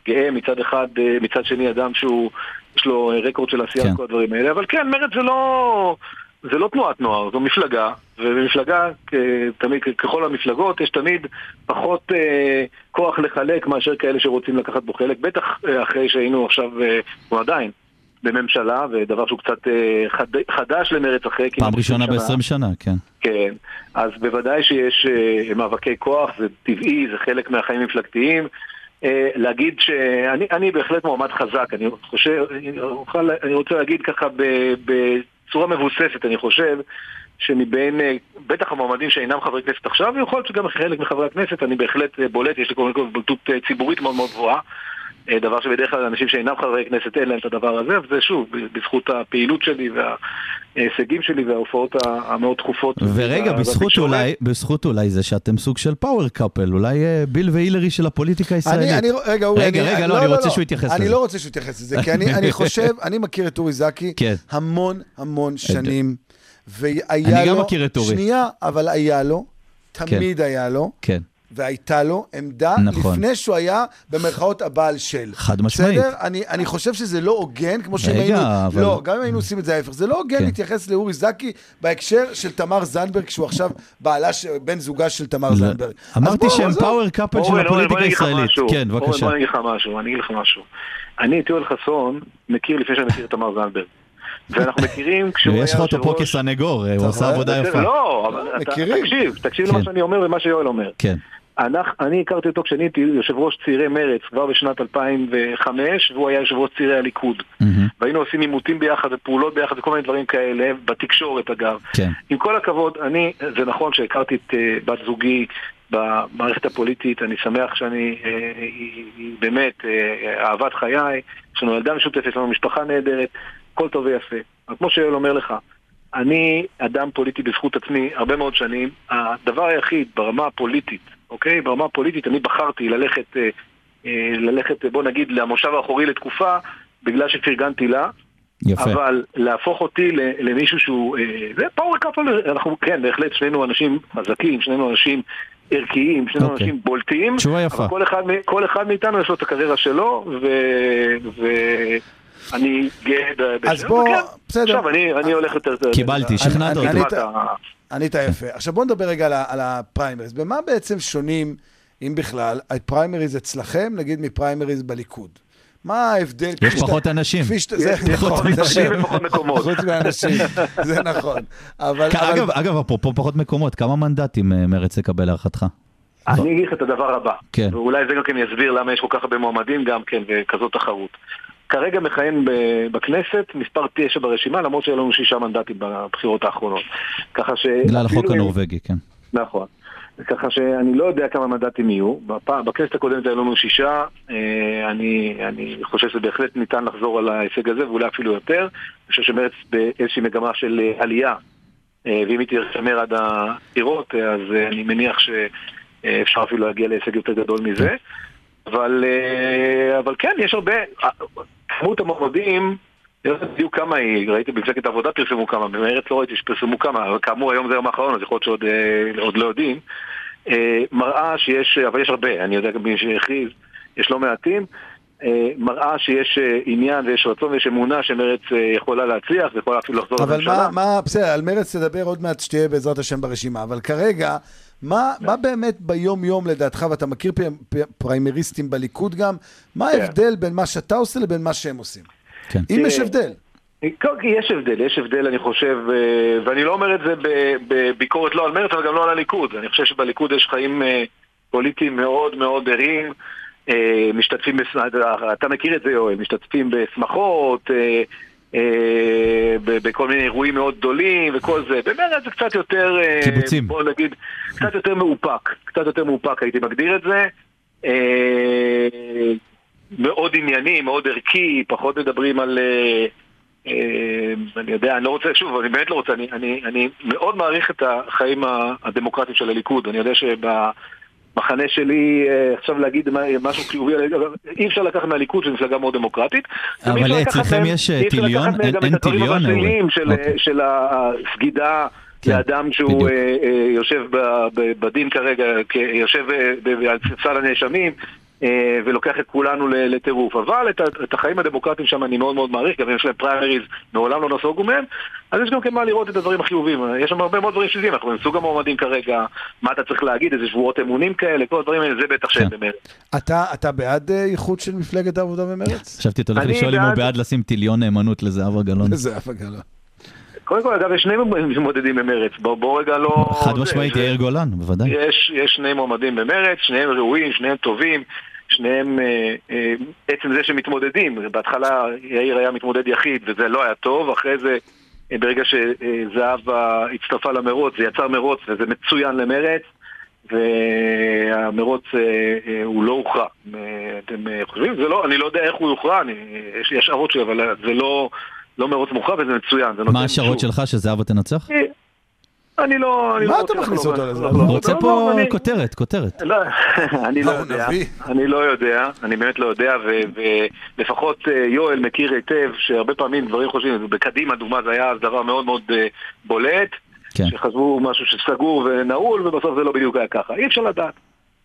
[0.07, 2.31] גאה, מצד אחד, אה, מצד שני אדם שהוא,
[2.77, 3.93] יש לו אה, רקורד של עשייה כן.
[3.93, 5.95] וכל הדברים האלה, אבל כן, מרצ זה לא...
[6.43, 9.13] זה לא תנועת נוער, זו מפלגה, ובמפלגה, כ-
[9.57, 11.27] תמיד, ככל המפלגות, יש תמיד
[11.65, 16.81] פחות אה, כוח לחלק מאשר כאלה שרוצים לקחת בו חלק, בטח אה, אחרי שהיינו עכשיו,
[16.83, 16.99] אה,
[17.31, 17.71] או עדיין,
[18.23, 22.35] בממשלה, ודבר שהוא קצת אה, חד, חדש למרץ אחרי כמעט פעם 20 ראשונה שנה.
[22.35, 22.95] ב-20 שנה, כן.
[23.21, 23.53] כן,
[23.93, 28.47] אז בוודאי שיש אה, מאבקי כוח, זה טבעי, זה חלק מהחיים המפלגתיים.
[29.03, 32.45] אה, להגיד שאני אני בהחלט מועמד חזק, אני חושב,
[33.43, 34.27] אני, רוצה להגיד ככה
[34.85, 36.77] בצורה מבוססת, אני חושב
[37.39, 38.15] שמבין, אה,
[38.47, 42.57] בטח המועמדים שאינם חברי כנסת עכשיו, ויכול להיות שגם חלק מחברי הכנסת, אני בהחלט בולט,
[42.57, 44.59] יש לי קודם כל בולטות אה, ציבורית מאוד מאוד גבוהה.
[45.29, 48.47] אה, דבר שבדרך כלל אנשים שאינם חברי כנסת אין להם את הדבר הזה, וזה שוב,
[48.73, 52.95] בזכות הפעילות שלי וההישגים שלי וההופעות המאוד תכופות.
[53.15, 54.09] ורגע, בזכות בתקשורת.
[54.09, 58.55] אולי, בזכות אולי זה שאתם סוג של פאוור קאפל, אולי אה, ביל והילרי של הפוליטיקה
[58.55, 58.89] הישראלית.
[58.89, 61.11] אני, אני, רגע, אורי, רגע, אני, רגע, לא, אני רוצה שהוא יתייחס אני לזה.
[61.11, 64.35] לא רוצה שהוא יתייחס לזה, כי אני, אני חושב, אני מכיר את אורי זקי כן.
[64.51, 66.15] המון המון שנים,
[66.67, 67.03] והיה
[67.39, 67.55] אני לו...
[67.55, 68.07] גם מכיר את אורי.
[68.07, 69.45] שנייה, אבל היה לו,
[69.91, 71.19] תמיד היה לו, כן.
[71.51, 73.13] והייתה לו עמדה נכון.
[73.13, 75.29] לפני שהוא היה במרכאות הבעל של.
[75.33, 75.97] חד משמעית.
[75.99, 76.09] בסדר?
[76.21, 78.39] אני, אני חושב שזה לא הוגן, כמו שאם רגע, היינו...
[78.67, 79.91] אבל- לא, גם אם היינו עושים את זה ההפך.
[79.91, 80.43] זה לא הוגן כן.
[80.45, 81.51] להתייחס לאורי זקי
[81.81, 85.91] בהקשר של תמר זנדברג, שהוא עכשיו בעלה, ש- בן זוגה של תמר זנדברג.
[86.15, 86.71] אז אמרתי שהם.
[86.73, 88.45] פאוור קאפל של הפוליטיקה הישראלית.
[88.51, 88.69] משהו.
[88.69, 89.19] כן, אורן, בבקשה.
[89.25, 90.61] בוא אני אגיד לך משהו, אני אגיד לך משהו.
[91.19, 93.85] אני את יואל חסון מכיר לפני שאני מכיר את תמר זנדברג.
[94.49, 97.33] ואנחנו מכירים כשהוא היה ויש לך אותו פה כסנגור, הוא עשה רואה?
[97.35, 97.81] עבודה יפה.
[97.81, 99.03] לא, אבל אתה- מכירים.
[99.03, 99.73] תקשיב, תקשיב כן.
[99.75, 100.91] למה שאני אומר ומה שיואל אומר.
[100.97, 101.15] כן.
[101.59, 106.39] אנחנו- אני הכרתי אותו כשאני הייתי יושב ראש צעירי מרצ כבר בשנת 2005, והוא היה
[106.39, 107.43] יושב ראש צעירי הליכוד.
[107.59, 107.87] מהמם.
[108.01, 111.79] והיינו עושים עימותים ביחד ופעולות ביחד וכל מיני דברים כאלה, בתקשורת אגב.
[111.93, 112.09] כן.
[112.29, 115.45] עם כל הכבוד, אני, זה נכון שהכרתי את אה, בת זוגי
[115.91, 121.21] במערכת הפוליטית, אני שמח שאני, אה, היא, היא באמת אה, אהבת חיי,
[121.55, 123.29] יש לנו ילדה משותפת, יש לנו משפחה נהדרת,
[123.73, 124.35] הכל טוב ויפה.
[124.67, 125.53] אבל כמו שיואל אומר לך,
[126.15, 131.61] אני אדם פוליטי בזכות עצמי הרבה מאוד שנים, הדבר היחיד ברמה הפוליטית, אוקיי?
[131.61, 133.49] ברמה הפוליטית אני בחרתי ללכת, אה,
[134.05, 136.57] אה, ללכת, בוא נגיד, למושב האחורי לתקופה,
[137.03, 138.09] בגלל שפרגנתי לה,
[138.67, 138.83] יפה.
[138.83, 141.17] אבל להפוך אותי למישהו שהוא...
[141.17, 141.23] אה,
[141.57, 145.21] זה power couple, אנחנו כן, בהחלט, שנינו אנשים חזקים, שנינו אנשים
[145.71, 146.65] ערכיים, שנינו אוקיי.
[146.67, 147.37] אנשים בולטים.
[147.37, 147.77] תשובה יפה.
[147.77, 150.25] אבל כל אחד, כל אחד מאיתנו יש לו את הקריירה שלו,
[152.51, 154.13] ואני גאה ב- אז בשם, בוא, וכן.
[154.49, 154.63] בסדר.
[154.63, 155.75] עכשיו, אני אני הולך יותר...
[155.93, 157.15] קיבלתי, שכנעת אני- אותי.
[157.91, 158.45] ענית יפה.
[158.53, 160.33] עכשיו בוא נדבר רגע על ה- על הפריימריז.
[160.33, 161.55] במה בעצם שונים,
[162.01, 165.29] אם בכלל, הפריימריז אצלכם, נגיד מפריימריז בליכוד?
[165.83, 166.51] מה ההבדל?
[166.63, 167.43] שאתה- פחות אנשים.
[167.43, 169.63] כפי שאתה- זה יש פחות נכון, אנשים ופחות מקומות.
[169.63, 170.37] חוץ מאנשים,
[170.83, 171.41] זה נכון.
[171.79, 172.09] אבל...
[172.11, 175.65] אבל- אגב, אגב, אפרופו פחות מקומות, כמה מנדטים אה, מרצ יקבל להערכתך?
[176.27, 177.69] אני אגיד לך את הדבר הבא, כן.
[177.73, 181.09] ואולי זה גם כן יסביר למה יש כל כך הרבה מועמדים גם כן וכזאת תחרות.
[181.69, 182.45] כרגע מכהן
[182.91, 186.83] בכנסת מספר תשע ברשימה, למרות שהיו לנו שישה מנדטים בבחירות האחרונות.
[187.33, 187.65] ככה ש...
[187.85, 188.95] בגלל החוק הנורבגי, כן.
[189.33, 189.67] נכון.
[190.25, 192.15] ככה שאני לא יודע כמה מנדטים יהיו.
[192.65, 197.87] בכנסת הקודמת היו לנו שישה, אה, אני, אני חושב שבהחלט ניתן לחזור על ההישג הזה,
[197.87, 198.59] ואולי אפילו יותר.
[198.61, 201.35] אני חושב שמרץ באיזושהי מגמה של אה, עלייה,
[202.07, 207.59] אה, ואם היא תשמר עד הבחירות, אז אני מניח שאפשר אפילו להגיע להישג יותר גדול
[207.63, 207.95] מזה.
[208.67, 211.09] אבל, אה, אבל כן, יש הרבה, אה,
[211.69, 212.77] כמות המועמדים,
[213.25, 216.79] אני לא יודע בדיוק כמה היא, ראיתי במפלגת העבודה פרסמו כמה, במרץ לא ראיתי שפרסמו
[216.79, 219.79] כמה, אבל כאמור היום זה היום האחרון, אז יכול להיות שעוד אה, לא יודעים.
[220.49, 223.49] אה, מראה שיש, אבל יש הרבה, אני יודע גם מי שהכריז,
[223.97, 224.65] יש לא מעטים.
[225.23, 228.41] אה, מראה שיש עניין ויש רצון ויש אמונה שמרץ
[228.75, 230.53] יכולה להצליח ויכולה אפילו לחזור אבל לממשלה.
[230.53, 234.37] מה, מה, בסדר, על מרץ תדבר עוד מעט שתהיה בעזרת השם ברשימה, אבל כרגע,
[234.81, 237.31] מה, מה באמת ביום-יום לדעתך, ואתה מכיר
[237.97, 239.35] פריימריסטים בליכוד גם,
[239.75, 240.01] מה כן.
[240.01, 242.03] ההבדל בין מה שאתה עושה לבין מה שהם עושים?
[242.49, 242.59] כן.
[242.69, 243.31] אם יש הבדל.
[243.81, 247.13] כן, כי יש הבדל, יש הבדל אני חושב, אה, ואני לא אומר את זה
[247.67, 249.55] בביקורת לא על מרצ, אבל גם לא על הליכוד.
[249.55, 251.03] אני חושב שבליכוד יש חיים אה,
[251.51, 253.13] פוליטיים מאוד מאוד ערים,
[253.69, 254.57] אה, משתתפים,
[255.33, 258.03] אתה מכיר את זה יואל, משתתפים בשמחות, אה, אה,
[259.63, 261.79] בכל מיני אירועים מאוד גדולים וכל זה.
[261.85, 263.67] במרצ זה קצת יותר, אה, קיבוצים.
[263.67, 264.15] בוא נגיד,
[264.55, 267.27] קצת יותר מאופק, קצת יותר מאופק הייתי מגדיר את זה.
[267.85, 269.31] אה,
[269.99, 272.59] מאוד ענייני, מאוד ערכי, פחות מדברים על...
[272.59, 273.05] אה,
[273.67, 277.37] אה, אני יודע, אני לא רוצה, שוב, אני באמת לא רוצה, אני, אני, אני מאוד
[277.37, 278.43] מעריך את החיים
[278.83, 279.87] הדמוקרטיים של הליכוד.
[279.87, 280.15] אני יודע
[281.37, 283.09] שבמחנה שלי, אה, עכשיו להגיד
[283.41, 283.93] משהו חיובי,
[284.59, 286.47] אי אפשר לקחת מהליכוד, שזו מפלגה מאוד דמוקרטית.
[286.85, 288.43] אבל אפשר לקחת אצלכם יש, אה, אי אפשר טיליון?
[288.43, 289.89] לקחת מהם אין- גם אין את הדברים טיליון?
[289.89, 290.33] של, אוקיי.
[290.37, 291.87] של הסגידה
[292.21, 293.09] כן, לאדם שהוא.
[293.09, 294.03] אה, אה, יושב
[294.79, 295.43] בדין כרגע,
[295.93, 297.91] יושב אה, ב- על ספסל הנאשמים.
[298.43, 298.49] אה,
[298.85, 300.35] ולוקח את כולנו לטירוף.
[300.35, 303.61] אבל את, את החיים הדמוקרטיים שם אני מאוד מאוד מעריך, גם אם יש להם פריימריז,
[303.93, 304.83] מעולם לא נסוגו מהם,
[305.31, 306.79] אז יש גם כן מה לראות את הדברים החיובים.
[306.99, 309.25] יש שם הרבה מאוד דברים שליליים, אנחנו עם סוג המועמדים כרגע,
[309.61, 312.59] מה אתה צריך להגיד, איזה שבועות אמונים כאלה, כל הדברים האלה, זה בטח שאין כן.
[312.59, 312.73] באמת.
[313.17, 315.99] אתה, אתה בעד אה, איחוד של מפלגת העבודה ומרצ?
[315.99, 318.95] חשבתי, אתה הולך לשאול אם הוא בעד- לשים טיליון נאמנות לזהבה גלאון.
[318.95, 319.59] זה אף גלון.
[320.43, 323.25] קודם כל, אגב, יש שני מועמדים במרץ, בוא, בוא רגע לא...
[323.43, 324.89] חד משמעית יאיר גולן, בוודאי.
[324.89, 328.03] יש, יש שני מועמדים במרץ, שניהם ראויים, שניהם טובים,
[328.49, 329.73] שניהם, אה, אה,
[330.07, 334.57] עצם זה שמתמודדים, בהתחלה יאיר היה מתמודד יחיד וזה לא היה טוב, אחרי זה,
[335.11, 339.61] אה, ברגע שזהבה הצטרפה למרוץ, זה יצר מרוץ וזה מצוין למרץ,
[340.31, 341.99] והמרוץ אה,
[342.47, 343.25] אה, הוא לא הוכרע.
[343.55, 344.75] אה, אתם אה, חושבים?
[344.75, 346.13] זה לא, אני לא יודע איך הוא יוכרע, אני,
[346.61, 348.09] יש לי השערות שלי, אבל זה לא,
[348.57, 349.75] לא מרוץ מוכרע וזה מצוין.
[349.93, 350.39] מה השערות.
[350.39, 351.49] שלך, שזהבה תנצח?
[352.59, 353.17] אה, אני לא...
[353.17, 353.85] אני מה לא אתה רוצה מכניס.
[353.85, 354.21] אותו לזה?
[354.21, 356.21] לא, הוא לא, רוצה לא, פה לא, כותרת, כותרת.
[356.21, 356.35] לא,
[357.09, 357.67] אני לא יודע?
[358.05, 360.21] אני לא יודע, אני באמת לא יודע, ו-
[360.77, 365.21] ולפחות אה, יואל מכיר היטב שהרבה פעמים דברים חושבים, בקדימה דוגמה זה היה אז דבר
[365.23, 365.87] מאוד מאוד אה,
[366.25, 366.69] בולט,
[367.15, 367.23] כן.
[367.29, 370.93] שחשבו משהו שסגור ונעול ובסוף זה לא בדיוק היה ככה, אי אפשר לדעת,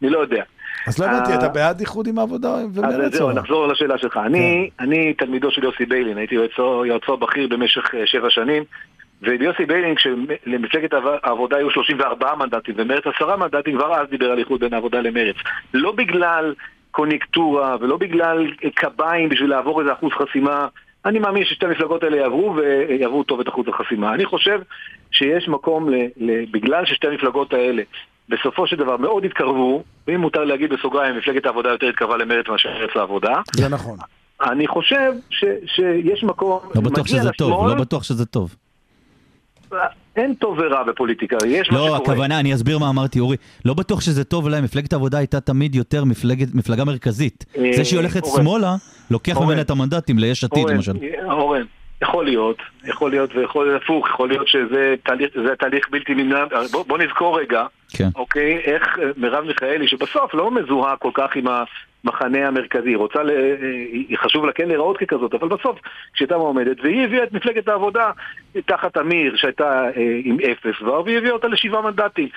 [0.02, 0.42] אני לא יודע.
[0.86, 3.14] אז לא הבנתי, אה, אתה בעד איחוד עם העבודה אז ומרצ?
[3.14, 4.16] זהו, או- נחזור לשאלה שלך.
[4.16, 4.84] אני, כן.
[4.84, 8.64] אני תלמידו של יוסי ביילין, הייתי יועצו, בכיר במשך שבע שנים,
[9.22, 14.38] ויוסי ביילין, כשלמפלגת העב- העבודה היו 34 מנדטים ומרץ 10 מנדטים, כבר אז דיבר על
[14.38, 15.36] איחוד בין העבודה למרץ.
[15.74, 16.54] לא בגלל
[16.90, 20.66] קוניונקטורה ולא בגלל קביים בשביל לעבור איזה אחוז חסימה.
[21.04, 24.14] אני מאמין ששתי המפלגות האלה יעברו ויעברו טוב את אחוז החסימה.
[24.14, 24.60] אני חושב
[25.12, 27.82] שיש מקום, ל, ל, בגלל ששתי המפלגות האלה
[28.28, 32.68] בסופו של דבר מאוד התקרבו, ואם מותר להגיד בסוגריים, מפלגת העבודה יותר התקרבה למרץ מאשר
[32.70, 33.98] מרץ לעבודה, זה נכון.
[34.42, 38.54] אני חושב ש, שיש מקום, לא בטוח שזה טוב, לא בטוח שזה טוב.
[40.16, 41.98] אין טוב ורע בפוליטיקה, יש מה לא, שקורה.
[41.98, 43.36] הכוונה, אני אסביר מה אמרתי, אורי.
[43.64, 47.44] לא בטוח שזה טוב להם, מפלגת העבודה הייתה תמיד יותר מפלגת- מפלגה מרכזית.
[47.58, 48.42] אה, זה שהיא הולכת אורן.
[48.42, 48.74] שמאלה,
[49.10, 49.46] לוקח אורן.
[49.46, 50.92] ממנה את המנדטים ליש עתיד, אורן, למשל.
[51.30, 51.62] אורן,
[52.02, 56.44] יכול להיות, יכול להיות ויכול להיות הפוך, יכול להיות שזה תהליך, תהליך בלתי נמנע.
[56.72, 57.62] בוא, בוא נזכור רגע,
[57.96, 58.08] כן.
[58.16, 61.44] אוקיי, איך אה, מרב מיכאלי, שבסוף לא מזוהה כל כך עם
[62.04, 63.30] המחנה המרכזי, רוצה, ל...
[63.30, 63.54] אה,
[63.92, 65.78] היא חשוב לה כן להיראות ככזאת, אבל בסוף,
[66.14, 68.10] כשהייתה מועמדת, והיא הביאה את מפלגת העבודה
[68.66, 72.28] תחת אמיר, שהייתה אה, עם אפס כבר, והיא הביאה אותה לשבעה מנדטים.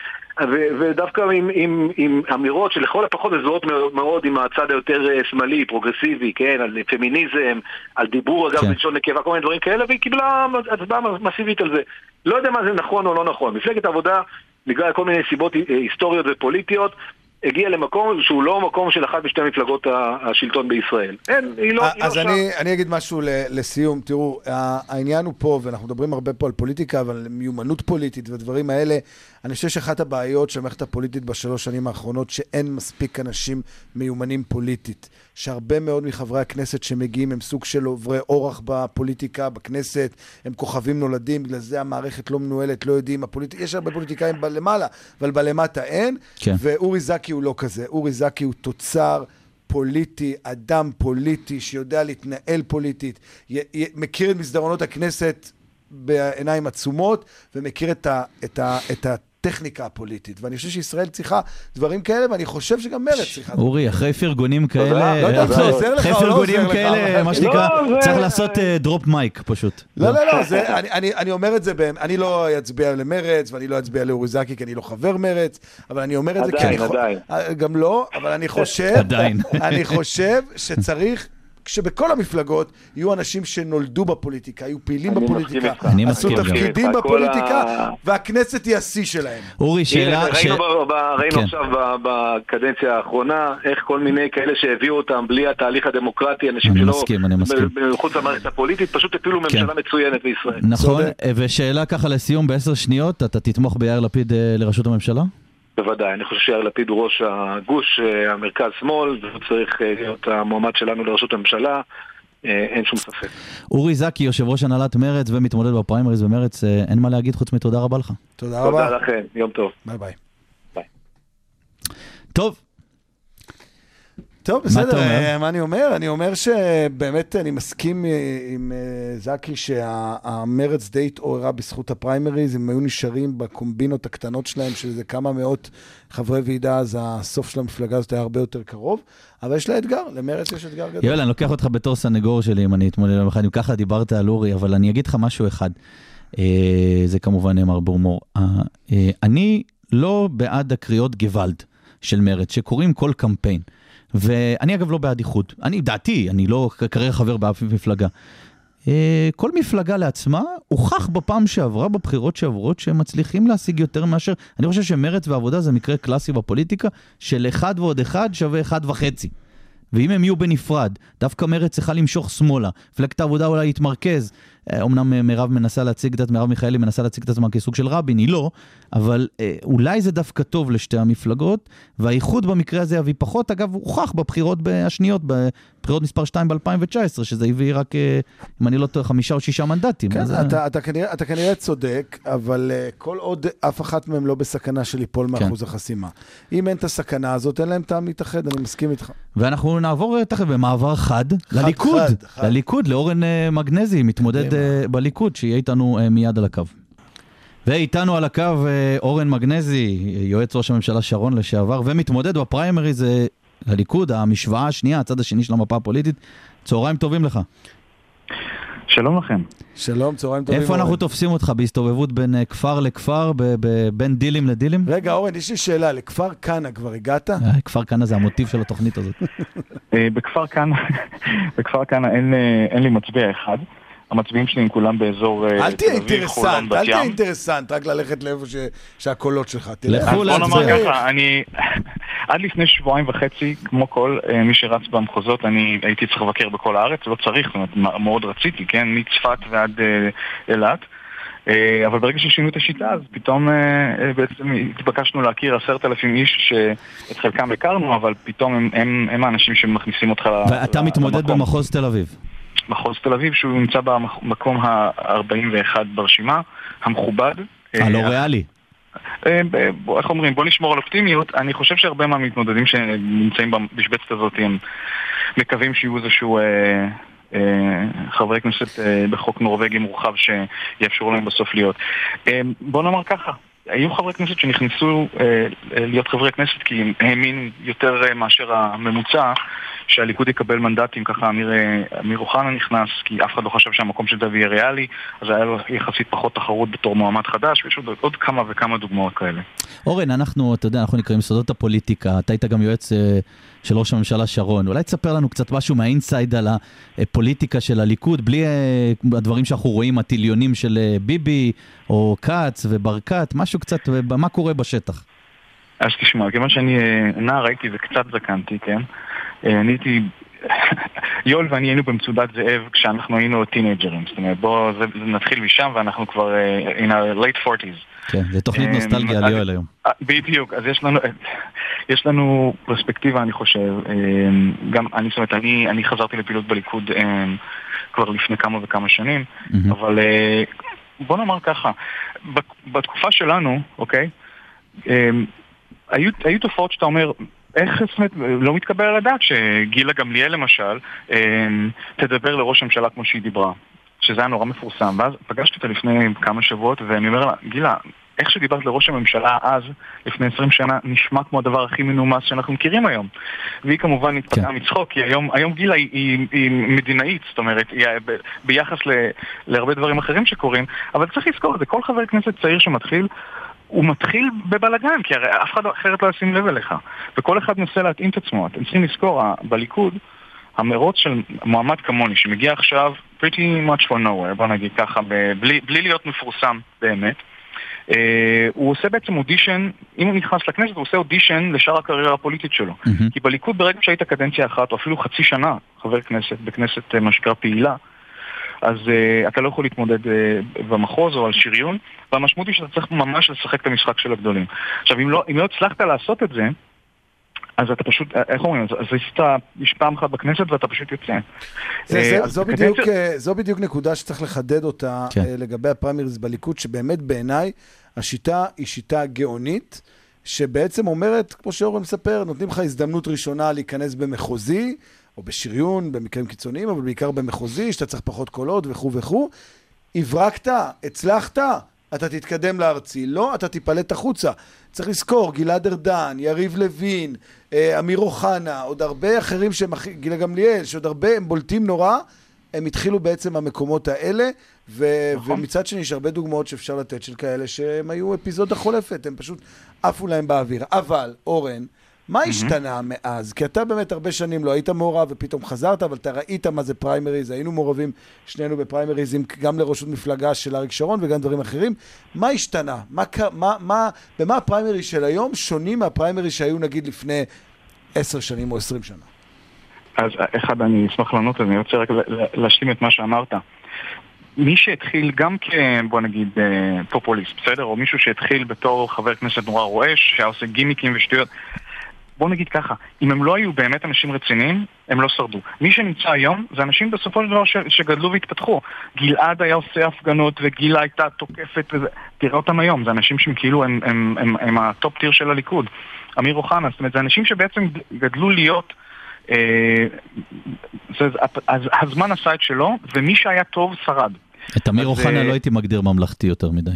[0.41, 5.23] ו- ודווקא עם, עם, עם אמירות שלכל הפחות מזוהות מאוד, מאוד עם הצד היותר אה,
[5.23, 7.59] שמאלי, פרוגרסיבי, כן, על פמיניזם,
[7.95, 8.67] על דיבור אגב כן.
[8.67, 11.81] בלשון נקבה, כל מיני דברים כאלה, והיא קיבלה הצבעה מסיבית על זה.
[12.25, 13.53] לא יודע מה זה נכון או לא נכון.
[13.53, 14.21] מפלגת העבודה,
[14.67, 16.95] בגלל כל מיני סיבות אה, היסטוריות ופוליטיות,
[17.43, 19.87] הגיעה למקום שהוא לא מקום של אחת משתי מפלגות
[20.21, 21.15] השלטון בישראל.
[21.27, 22.27] אין, היא לא, היא לא אז שם.
[22.27, 24.01] אני, אני אגיד משהו לסיום.
[24.01, 28.97] תראו, העניין הוא פה, ואנחנו מדברים הרבה פה על פוליטיקה, אבל מיומנות פוליטית ודברים האלה.
[29.45, 33.61] אני חושב שאחת הבעיות של המערכת הפוליטית בשלוש שנים האחרונות, שאין מספיק אנשים
[33.95, 35.09] מיומנים פוליטית.
[35.35, 40.11] שהרבה מאוד מחברי הכנסת שמגיעים הם סוג של עוברי אורח בפוליטיקה, בכנסת,
[40.45, 43.53] הם כוכבים נולדים, בגלל זה המערכת לא מנוהלת, לא יודעים, הפוליט...
[43.53, 44.87] יש הרבה פוליטיקאים בלמעלה,
[45.21, 46.17] אבל בלמטה אין.
[46.35, 46.55] כן.
[46.59, 47.85] ואורי זקי הוא לא כזה.
[47.85, 49.23] אורי זקי הוא תוצר
[49.67, 55.51] פוליטי, אדם פוליטי שיודע להתנהל פוליטית, י- י- מכיר את מסדרונות הכנסת
[55.91, 59.05] בעיניים עצומות, ומכיר את, ה, את, ה, את
[59.45, 60.37] הטכניקה הפוליטית.
[60.41, 61.41] ואני חושב שישראל צריכה
[61.75, 63.53] דברים כאלה, ואני חושב שגם מרצ צריכה.
[63.57, 69.07] אורי, אחרי פרגונים כאלה, לא אחרי- לא פרגונים כאלה, מה שנקרא, לא, צריך לעשות דרופ
[69.07, 69.81] מייק פשוט.
[69.97, 73.67] לא, לא, לא, זה, אני, אני, אני אומר את זה, אני לא אצביע למרץ, ואני
[73.67, 76.57] לא אצביע לאורי זקי, כי אני לא חבר מרץ, אבל אני אומר את זה כי
[76.57, 76.87] עדיין, אני...
[76.87, 77.19] חו- עדיין.
[77.31, 78.93] אה, גם לא, אבל אני חושב...
[78.97, 79.39] עדיין.
[79.53, 81.27] אני חושב שצריך...
[81.65, 85.73] כשבכל המפלגות יהיו אנשים שנולדו בפוליטיקה, יהיו פעילים בפוליטיקה,
[86.07, 86.29] עשו.
[86.35, 87.63] תפקידים בפוליטיקה,
[88.05, 89.41] והכנסת היא השיא שלהם.
[89.59, 90.25] אורי, שאלה...
[90.25, 91.43] ראינו, ב, ב, ראינו כן.
[91.43, 96.79] עכשיו ב, בקדנציה האחרונה איך כל מיני כאלה שהביאו אותם בלי התהליך הדמוקרטי, אנשים אני
[96.79, 96.89] שלא...
[96.89, 97.69] מסכים, אני מסכים.
[97.75, 100.59] ב- מחוץ למערכת הפוליטית, פשוט הפילו ממשלה מצוינת בישראל.
[100.63, 101.03] נכון.
[101.35, 105.21] ושאלה ככה לסיום בעשר שניות, אתה תתמוך ביאיר לפיד אה, לראשות הממשלה?
[105.77, 110.71] בוודאי, אני חושב שיאיר לפיד הוא ראש הגוש, אה, המרכז-שמאל, והוא צריך אה, להיות המועמד
[110.75, 111.81] שלנו לראשות הממשלה,
[112.45, 113.27] אה, אין שום ספק.
[113.71, 117.97] אורי זקי, יושב ראש הנהלת מרצ ומתמודד בפריימריז במרצ, אין מה להגיד חוץ מתודה רבה
[117.97, 118.11] לך.
[118.35, 118.97] תודה תודה רבה.
[118.97, 119.71] לכם, יום טוב.
[119.85, 120.13] ביי ביי.
[122.33, 122.59] טוב,
[124.45, 125.01] טוב, בסדר, אומר?
[125.01, 125.95] אה, מה אני אומר?
[125.95, 132.69] אני אומר שבאמת אני מסכים אה, עם אה, זקי שהמרץ די התעוררה בזכות הפריימריז, הם
[132.69, 135.69] היו נשארים בקומבינות הקטנות שלהם, של איזה כמה מאות
[136.09, 139.01] חברי ועידה, אז הסוף של המפלגה הזאת היה הרבה יותר קרוב,
[139.43, 141.05] אבל יש לה אתגר, למרץ יש אתגר גדול.
[141.05, 144.11] יואל, אני לוקח אותך בתור סנגור שלי אם אני אתמודד יום אחד, אם ככה דיברת
[144.11, 145.69] על אורי, אבל אני אגיד לך משהו אחד.
[147.05, 148.21] זה כמובן נאמר בהומור.
[149.23, 151.63] אני לא בעד הקריאות גוואלד
[152.01, 153.61] של מרצ, שקוראים כל קמפיין.
[154.15, 155.53] ואני אגב לא בעד איחוד.
[155.63, 158.07] אני, דעתי, אני לא כרגע חבר באף מפלגה.
[158.87, 164.33] אה, כל מפלגה לעצמה, הוכח בפעם שעברה, בבחירות שעברות, שהם מצליחים להשיג יותר מאשר...
[164.59, 166.87] אני חושב שמרצ ועבודה זה מקרה קלאסי בפוליטיקה,
[167.19, 169.29] של אחד ועוד אחד שווה אחד וחצי.
[169.93, 172.69] ואם הם יהיו בנפרד, דווקא מרצ צריכה למשוך שמאלה.
[172.93, 174.31] מפלגת העבודה אולי יתמרכז.
[174.73, 177.87] אה, אמנם אה, מרב מנסה להציג את מרב מיכאלי מנסה להציג את עצמה כסוג של
[177.87, 178.51] רבין, היא לא,
[178.93, 183.51] אבל אה, אולי זה דווקא טוב לשתי המפלגות, והאיחוד במקרה הזה יביא פחות.
[183.51, 188.19] אגב, הוכח בבחירות השניות, בבחירות מספר 2 ב-2019, שזה הביא רק, אה,
[188.61, 190.11] אם אני לא טועה, חמישה או שישה מנדטים.
[190.11, 194.35] כן, אז, אתה, אתה, כנראה, אתה כנראה צודק, אבל כל עוד אף אחת מהן לא
[194.35, 196.09] בסכנה של ליפול מאחוז החסימה.
[196.51, 199.11] אם אין את הסכנה הזאת, אין להם טעם להתאחד, אני מסכים איתך.
[199.35, 202.45] ואנחנו נעבור אה, תכף במעבר חד, חד, לליכוד, חד, חד.
[202.45, 204.54] לליכוד, לאורן אה, מגנזי, מתמודד אה,
[204.91, 206.63] בליכוד, שיהיה איתנו אה, מיד על הקו.
[207.67, 213.25] ואיתנו על הקו אה, אורן מגנזי, יועץ ראש הממשלה שרון לשעבר, ומתמודד בפריימריז אה,
[213.67, 216.15] לליכוד, המשוואה השנייה, הצד השני של המפה הפוליטית.
[216.63, 217.39] צהריים טובים לך.
[218.87, 219.41] שלום לכם.
[219.75, 220.61] שלום, צהריים טובים.
[220.61, 220.99] איפה אנחנו אורן.
[220.99, 221.51] תופסים אותך?
[221.55, 224.85] בהסתובבות בין אה, כפר לכפר, ב- ב- בין דילים לדילים?
[224.87, 227.29] רגע, אורן, יש לי שאלה, לכפר כנא כבר הגעת?
[227.29, 229.15] אה, כפר כנא זה המוטיב של התוכנית הזאת.
[229.93, 230.75] אה, בכפר כנא,
[232.07, 233.57] אה, אין לי מצביע אחד.
[234.15, 237.01] המצביעים שלי הם כולם באזור אה, אל תהיה תל אביב, חולון, אינטרסנט, בת אל תהיה.
[237.01, 238.55] אינטרסנט, רק ללכת לאיפה ש-
[238.99, 239.71] שהקולות שלך.
[239.79, 240.03] תלך.
[240.03, 240.83] לכו אז בוא נאמר.
[240.83, 241.43] ככה, אני
[242.29, 246.77] עד לפני שבועיים וחצי, כמו כל אה, מי שרץ במחוזות, אני הייתי צריך לבקר בכל
[246.77, 250.09] הארץ, לא צריך, זאת אומרת, מאוד רציתי, כן, מצפת ועד אה,
[250.53, 250.79] אילת.
[251.87, 253.49] אבל ברגע ששינו את השיטה, אז פתאום
[254.15, 259.55] בעצם התבקשנו להכיר עשרת אלפים איש שאת חלקם הכרנו, אבל פתאום הם, הם, הם האנשים
[259.55, 261.31] שמכניסים אותך ואתה מתמודד.
[261.31, 262.15] במחוז תל אביב.
[262.69, 266.41] מחוז תל אביב, שהוא נמצא במקום ה-41 ברשימה,
[266.83, 267.33] המכובד.
[267.73, 268.43] הלא אה, ריאלי.
[269.27, 271.35] אה, ב- בוא- איך אומרים, בוא נשמור על אופטימיות.
[271.35, 274.57] אני חושב שהרבה מהמתמודדים שנמצאים במשבצת הזאת הם
[275.37, 276.37] מקווים שיהיו איזשהו...
[276.37, 276.43] אה,
[277.33, 277.39] אה,
[278.11, 281.75] חברי כנסת אה, בחוק נורבגי מורחב שיאפשרו להם בסוף להיות.
[282.27, 283.31] אה, בוא נאמר ככה,
[283.69, 289.33] היו חברי כנסת שנכנסו אה, להיות חברי כנסת כי הם האמינו יותר אה, מאשר הממוצע
[289.87, 294.07] שהליכוד יקבל מנדטים, ככה אמיר, אה, אמיר אוחנה נכנס, כי אף אחד לא חשב שהמקום
[294.07, 294.87] של דוד יהיה ריאלי,
[295.21, 299.13] אז היה לו יחסית פחות תחרות בתור מועמד חדש, ויש עוד, עוד כמה וכמה דוגמאות
[299.13, 299.41] כאלה.
[299.87, 303.19] אורן, אנחנו, אתה יודע, אנחנו נקראים סודות הפוליטיקה, אתה היית גם יועץ אה,
[303.65, 304.67] של ראש הממשלה שרון.
[304.67, 306.47] אולי תספר לנו קצת משהו מהאינסייד על
[306.97, 311.51] הפוליטיקה של הליכוד, בלי אה, הדברים שאנחנו רואים, הטיליונים של אה, ביבי,
[311.89, 315.05] או כץ וברקת, משהו קצת, אה, מה קורה בשטח.
[315.79, 316.77] אז תשמע, כיוון שאני
[317.17, 318.81] נער הייתי וקצת זקנתי, כן?
[319.43, 320.01] אני הייתי...
[321.25, 324.03] יואל ואני היינו במצודת זאב כשאנחנו היינו טינג'רים.
[324.07, 328.11] זאת אומרת, בואו נתחיל משם ואנחנו כבר אה, in our late 40's.
[328.11, 329.65] כן, זה תוכנית אה, נוסטלגיה על יואל היום.
[329.87, 330.99] אה, בדיוק, אז יש לנו,
[331.89, 333.73] יש לנו פרספקטיבה, אני חושב.
[334.69, 336.91] גם, אני, זאת אומרת, אני, אני חזרתי לפעילות בליכוד
[337.93, 339.71] כבר לפני כמה וכמה שנים, מהמם.
[339.71, 339.99] אבל
[340.99, 341.71] בוא נאמר ככה,
[342.33, 344.09] בת- בתקופה שלנו, אוקיי,
[345.89, 347.11] היו, היו תופעות שאתה אומר,
[347.55, 350.79] איך זאת אומרת, לא מתקבל על הדעת שגילה גמליאל למשל
[351.11, 351.47] אה,
[351.95, 353.51] תדבר לראש הממשלה כמו שהיא דיברה.
[354.01, 357.73] שזה היה נורא מפורסם, ואז פגשתי אותה לפני כמה שבועות, ואני אומר לה, גילה,
[358.19, 359.63] איך שדיברת לראש הממשלה אז,
[360.05, 363.07] לפני 20 שנה, נשמע כמו הדבר הכי מנומס שאנחנו מכירים היום.
[363.63, 364.55] והיא כמובן התפתחה כן.
[364.55, 368.11] מצחוק, כי היום, היום גילה היא, היא, היא מדינאית, זאת אומרת, היא, ב,
[368.43, 368.91] ביחס ל,
[369.47, 370.65] להרבה דברים אחרים שקורים,
[370.95, 373.07] אבל צריך לזכור את זה, כל חבר כנסת צעיר שמתחיל,
[373.67, 376.73] הוא מתחיל בבלגן, כי הרי אף אחד אחרת לא ישים לב אליך.
[377.17, 378.47] וכל אחד מנסה להתאים את עצמו.
[378.47, 379.93] אתם צריכים לזכור, בליכוד,
[380.57, 385.01] המרוץ של מועמד כמוני, שמגיע עכשיו pretty much for nowhere, בוא נגיד ככה,
[385.39, 387.15] בלי, בלי להיות מפורסם באמת,
[387.91, 392.53] אה, הוא עושה בעצם אודישן, אם הוא נכנס לכנסת, הוא עושה אודישן לשאר הקריירה הפוליטית
[392.53, 392.73] שלו.
[392.85, 393.09] מהמם.
[393.09, 397.11] כי בליכוד ברגע שהיית קדנציה אחת, או אפילו חצי שנה חבר כנסת, בכנסת אה, מה
[397.11, 397.75] שנקרא פעילה,
[398.65, 400.09] אז uh, אתה לא יכול להתמודד uh,
[400.69, 401.77] במחוז או על שריון,
[402.11, 404.45] והמשמעות היא שאתה צריך ממש לשחק את המשחק של הגדולים.
[404.81, 406.47] עכשיו, אם לא, אם לא הצלחת לעשות את זה,
[407.57, 411.13] אז אתה פשוט, אה, איך אומרים, אז עשית פעם אחת בכנסת ואתה פשוט יוצא.
[411.87, 412.79] זה, אה, זה, זו, בדיוק,
[413.15, 415.23] זו בדיוק נקודה שצריך לחדד אותה כן.
[415.23, 415.35] כן.
[415.39, 417.51] לגבי הפריימריז בליכוד, שבאמת בעיניי
[417.97, 419.81] השיטה היא שיטה גאונית,
[420.23, 424.75] שבעצם אומרת, כמו שאורן מספר, נותנים לך הזדמנות ראשונה להיכנס במחוזי,
[425.17, 429.29] או בשריון, במקרים קיצוניים, אבל בעיקר במחוזי, שאתה צריך פחות קולות וכו' וכו'.
[429.95, 430.51] הברקת,
[430.83, 431.37] הצלחת,
[431.95, 433.05] אתה תתקדם לארצי.
[433.05, 434.31] לא, אתה תיפלט החוצה.
[434.71, 437.15] צריך לזכור, גלעד ארדן, יריב לוין,
[437.53, 441.97] אה, אמיר אוחנה, עוד הרבה אחרים שהם, הכי- גילה גמליאל, שעוד הרבה הם בולטים נורא,
[442.53, 444.29] הם התחילו בעצם במקומות האלה,
[444.69, 445.31] ו- נכון.
[445.39, 449.39] ומצד שני יש הרבה דוגמאות שאפשר לתת של כאלה שהם היו אפיזודה חולפת, הם פשוט
[449.83, 450.63] עפו להם באוויר.
[450.71, 451.65] אבל, אורן,
[452.09, 453.33] מה השתנה מאז?
[453.33, 456.73] כי אתה באמת הרבה שנים לא היית מעורב ופתאום חזרת, אבל אתה ראית מה זה
[456.73, 457.91] פריימריז, היינו מעורבים
[458.25, 461.73] שנינו בפריימריזים גם לראשות מפלגה של אריק שרון וגם דברים אחרים.
[462.15, 462.77] מה השתנה?
[462.89, 463.89] מה, מה, מה,
[464.19, 467.23] במה הפריימריז של היום שונים מהפריימריז שהיו נגיד לפני
[467.95, 469.05] עשר שנים או עשרים שנה?
[469.97, 471.89] אז אחד, אני אשמח לענות, אני רוצה רק
[472.33, 473.33] להשלים את מה שאמרת.
[474.37, 475.49] מי שהתחיל גם כ...
[475.89, 477.63] בוא נגיד אה, פופוליסט, בסדר?
[477.63, 481.29] או מישהו שהתחיל בתור חבר כנסת נורא רועש, שהיה עושה גימיקים ושטויות.
[482.17, 485.39] בוא נגיד ככה, אם הם לא היו באמת אנשים רציניים, הם לא שרדו.
[485.61, 488.61] מי שנמצא היום זה אנשים בסופו של דבר ש- שגדלו והתפתחו.
[488.97, 491.87] גלעד היה עושה הפגנות וגילה הייתה תוקפת וזה...
[492.17, 495.29] תראה אותם היום, זה אנשים שהם כאילו הם, הם, הם, הם ה top tier של
[495.29, 495.65] הליכוד.
[496.19, 498.73] אמיר אוחנה, זאת אומרת, זה אנשים שבעצם גדלו להיות...
[499.31, 499.87] אה,
[500.99, 501.05] זה,
[501.47, 504.11] אז הזמן עשה את שלו, ומי שהיה טוב שרד.
[504.57, 506.71] את אמיר אוחנה אה, לא הייתי מגדיר ממלכתי יותר מדי.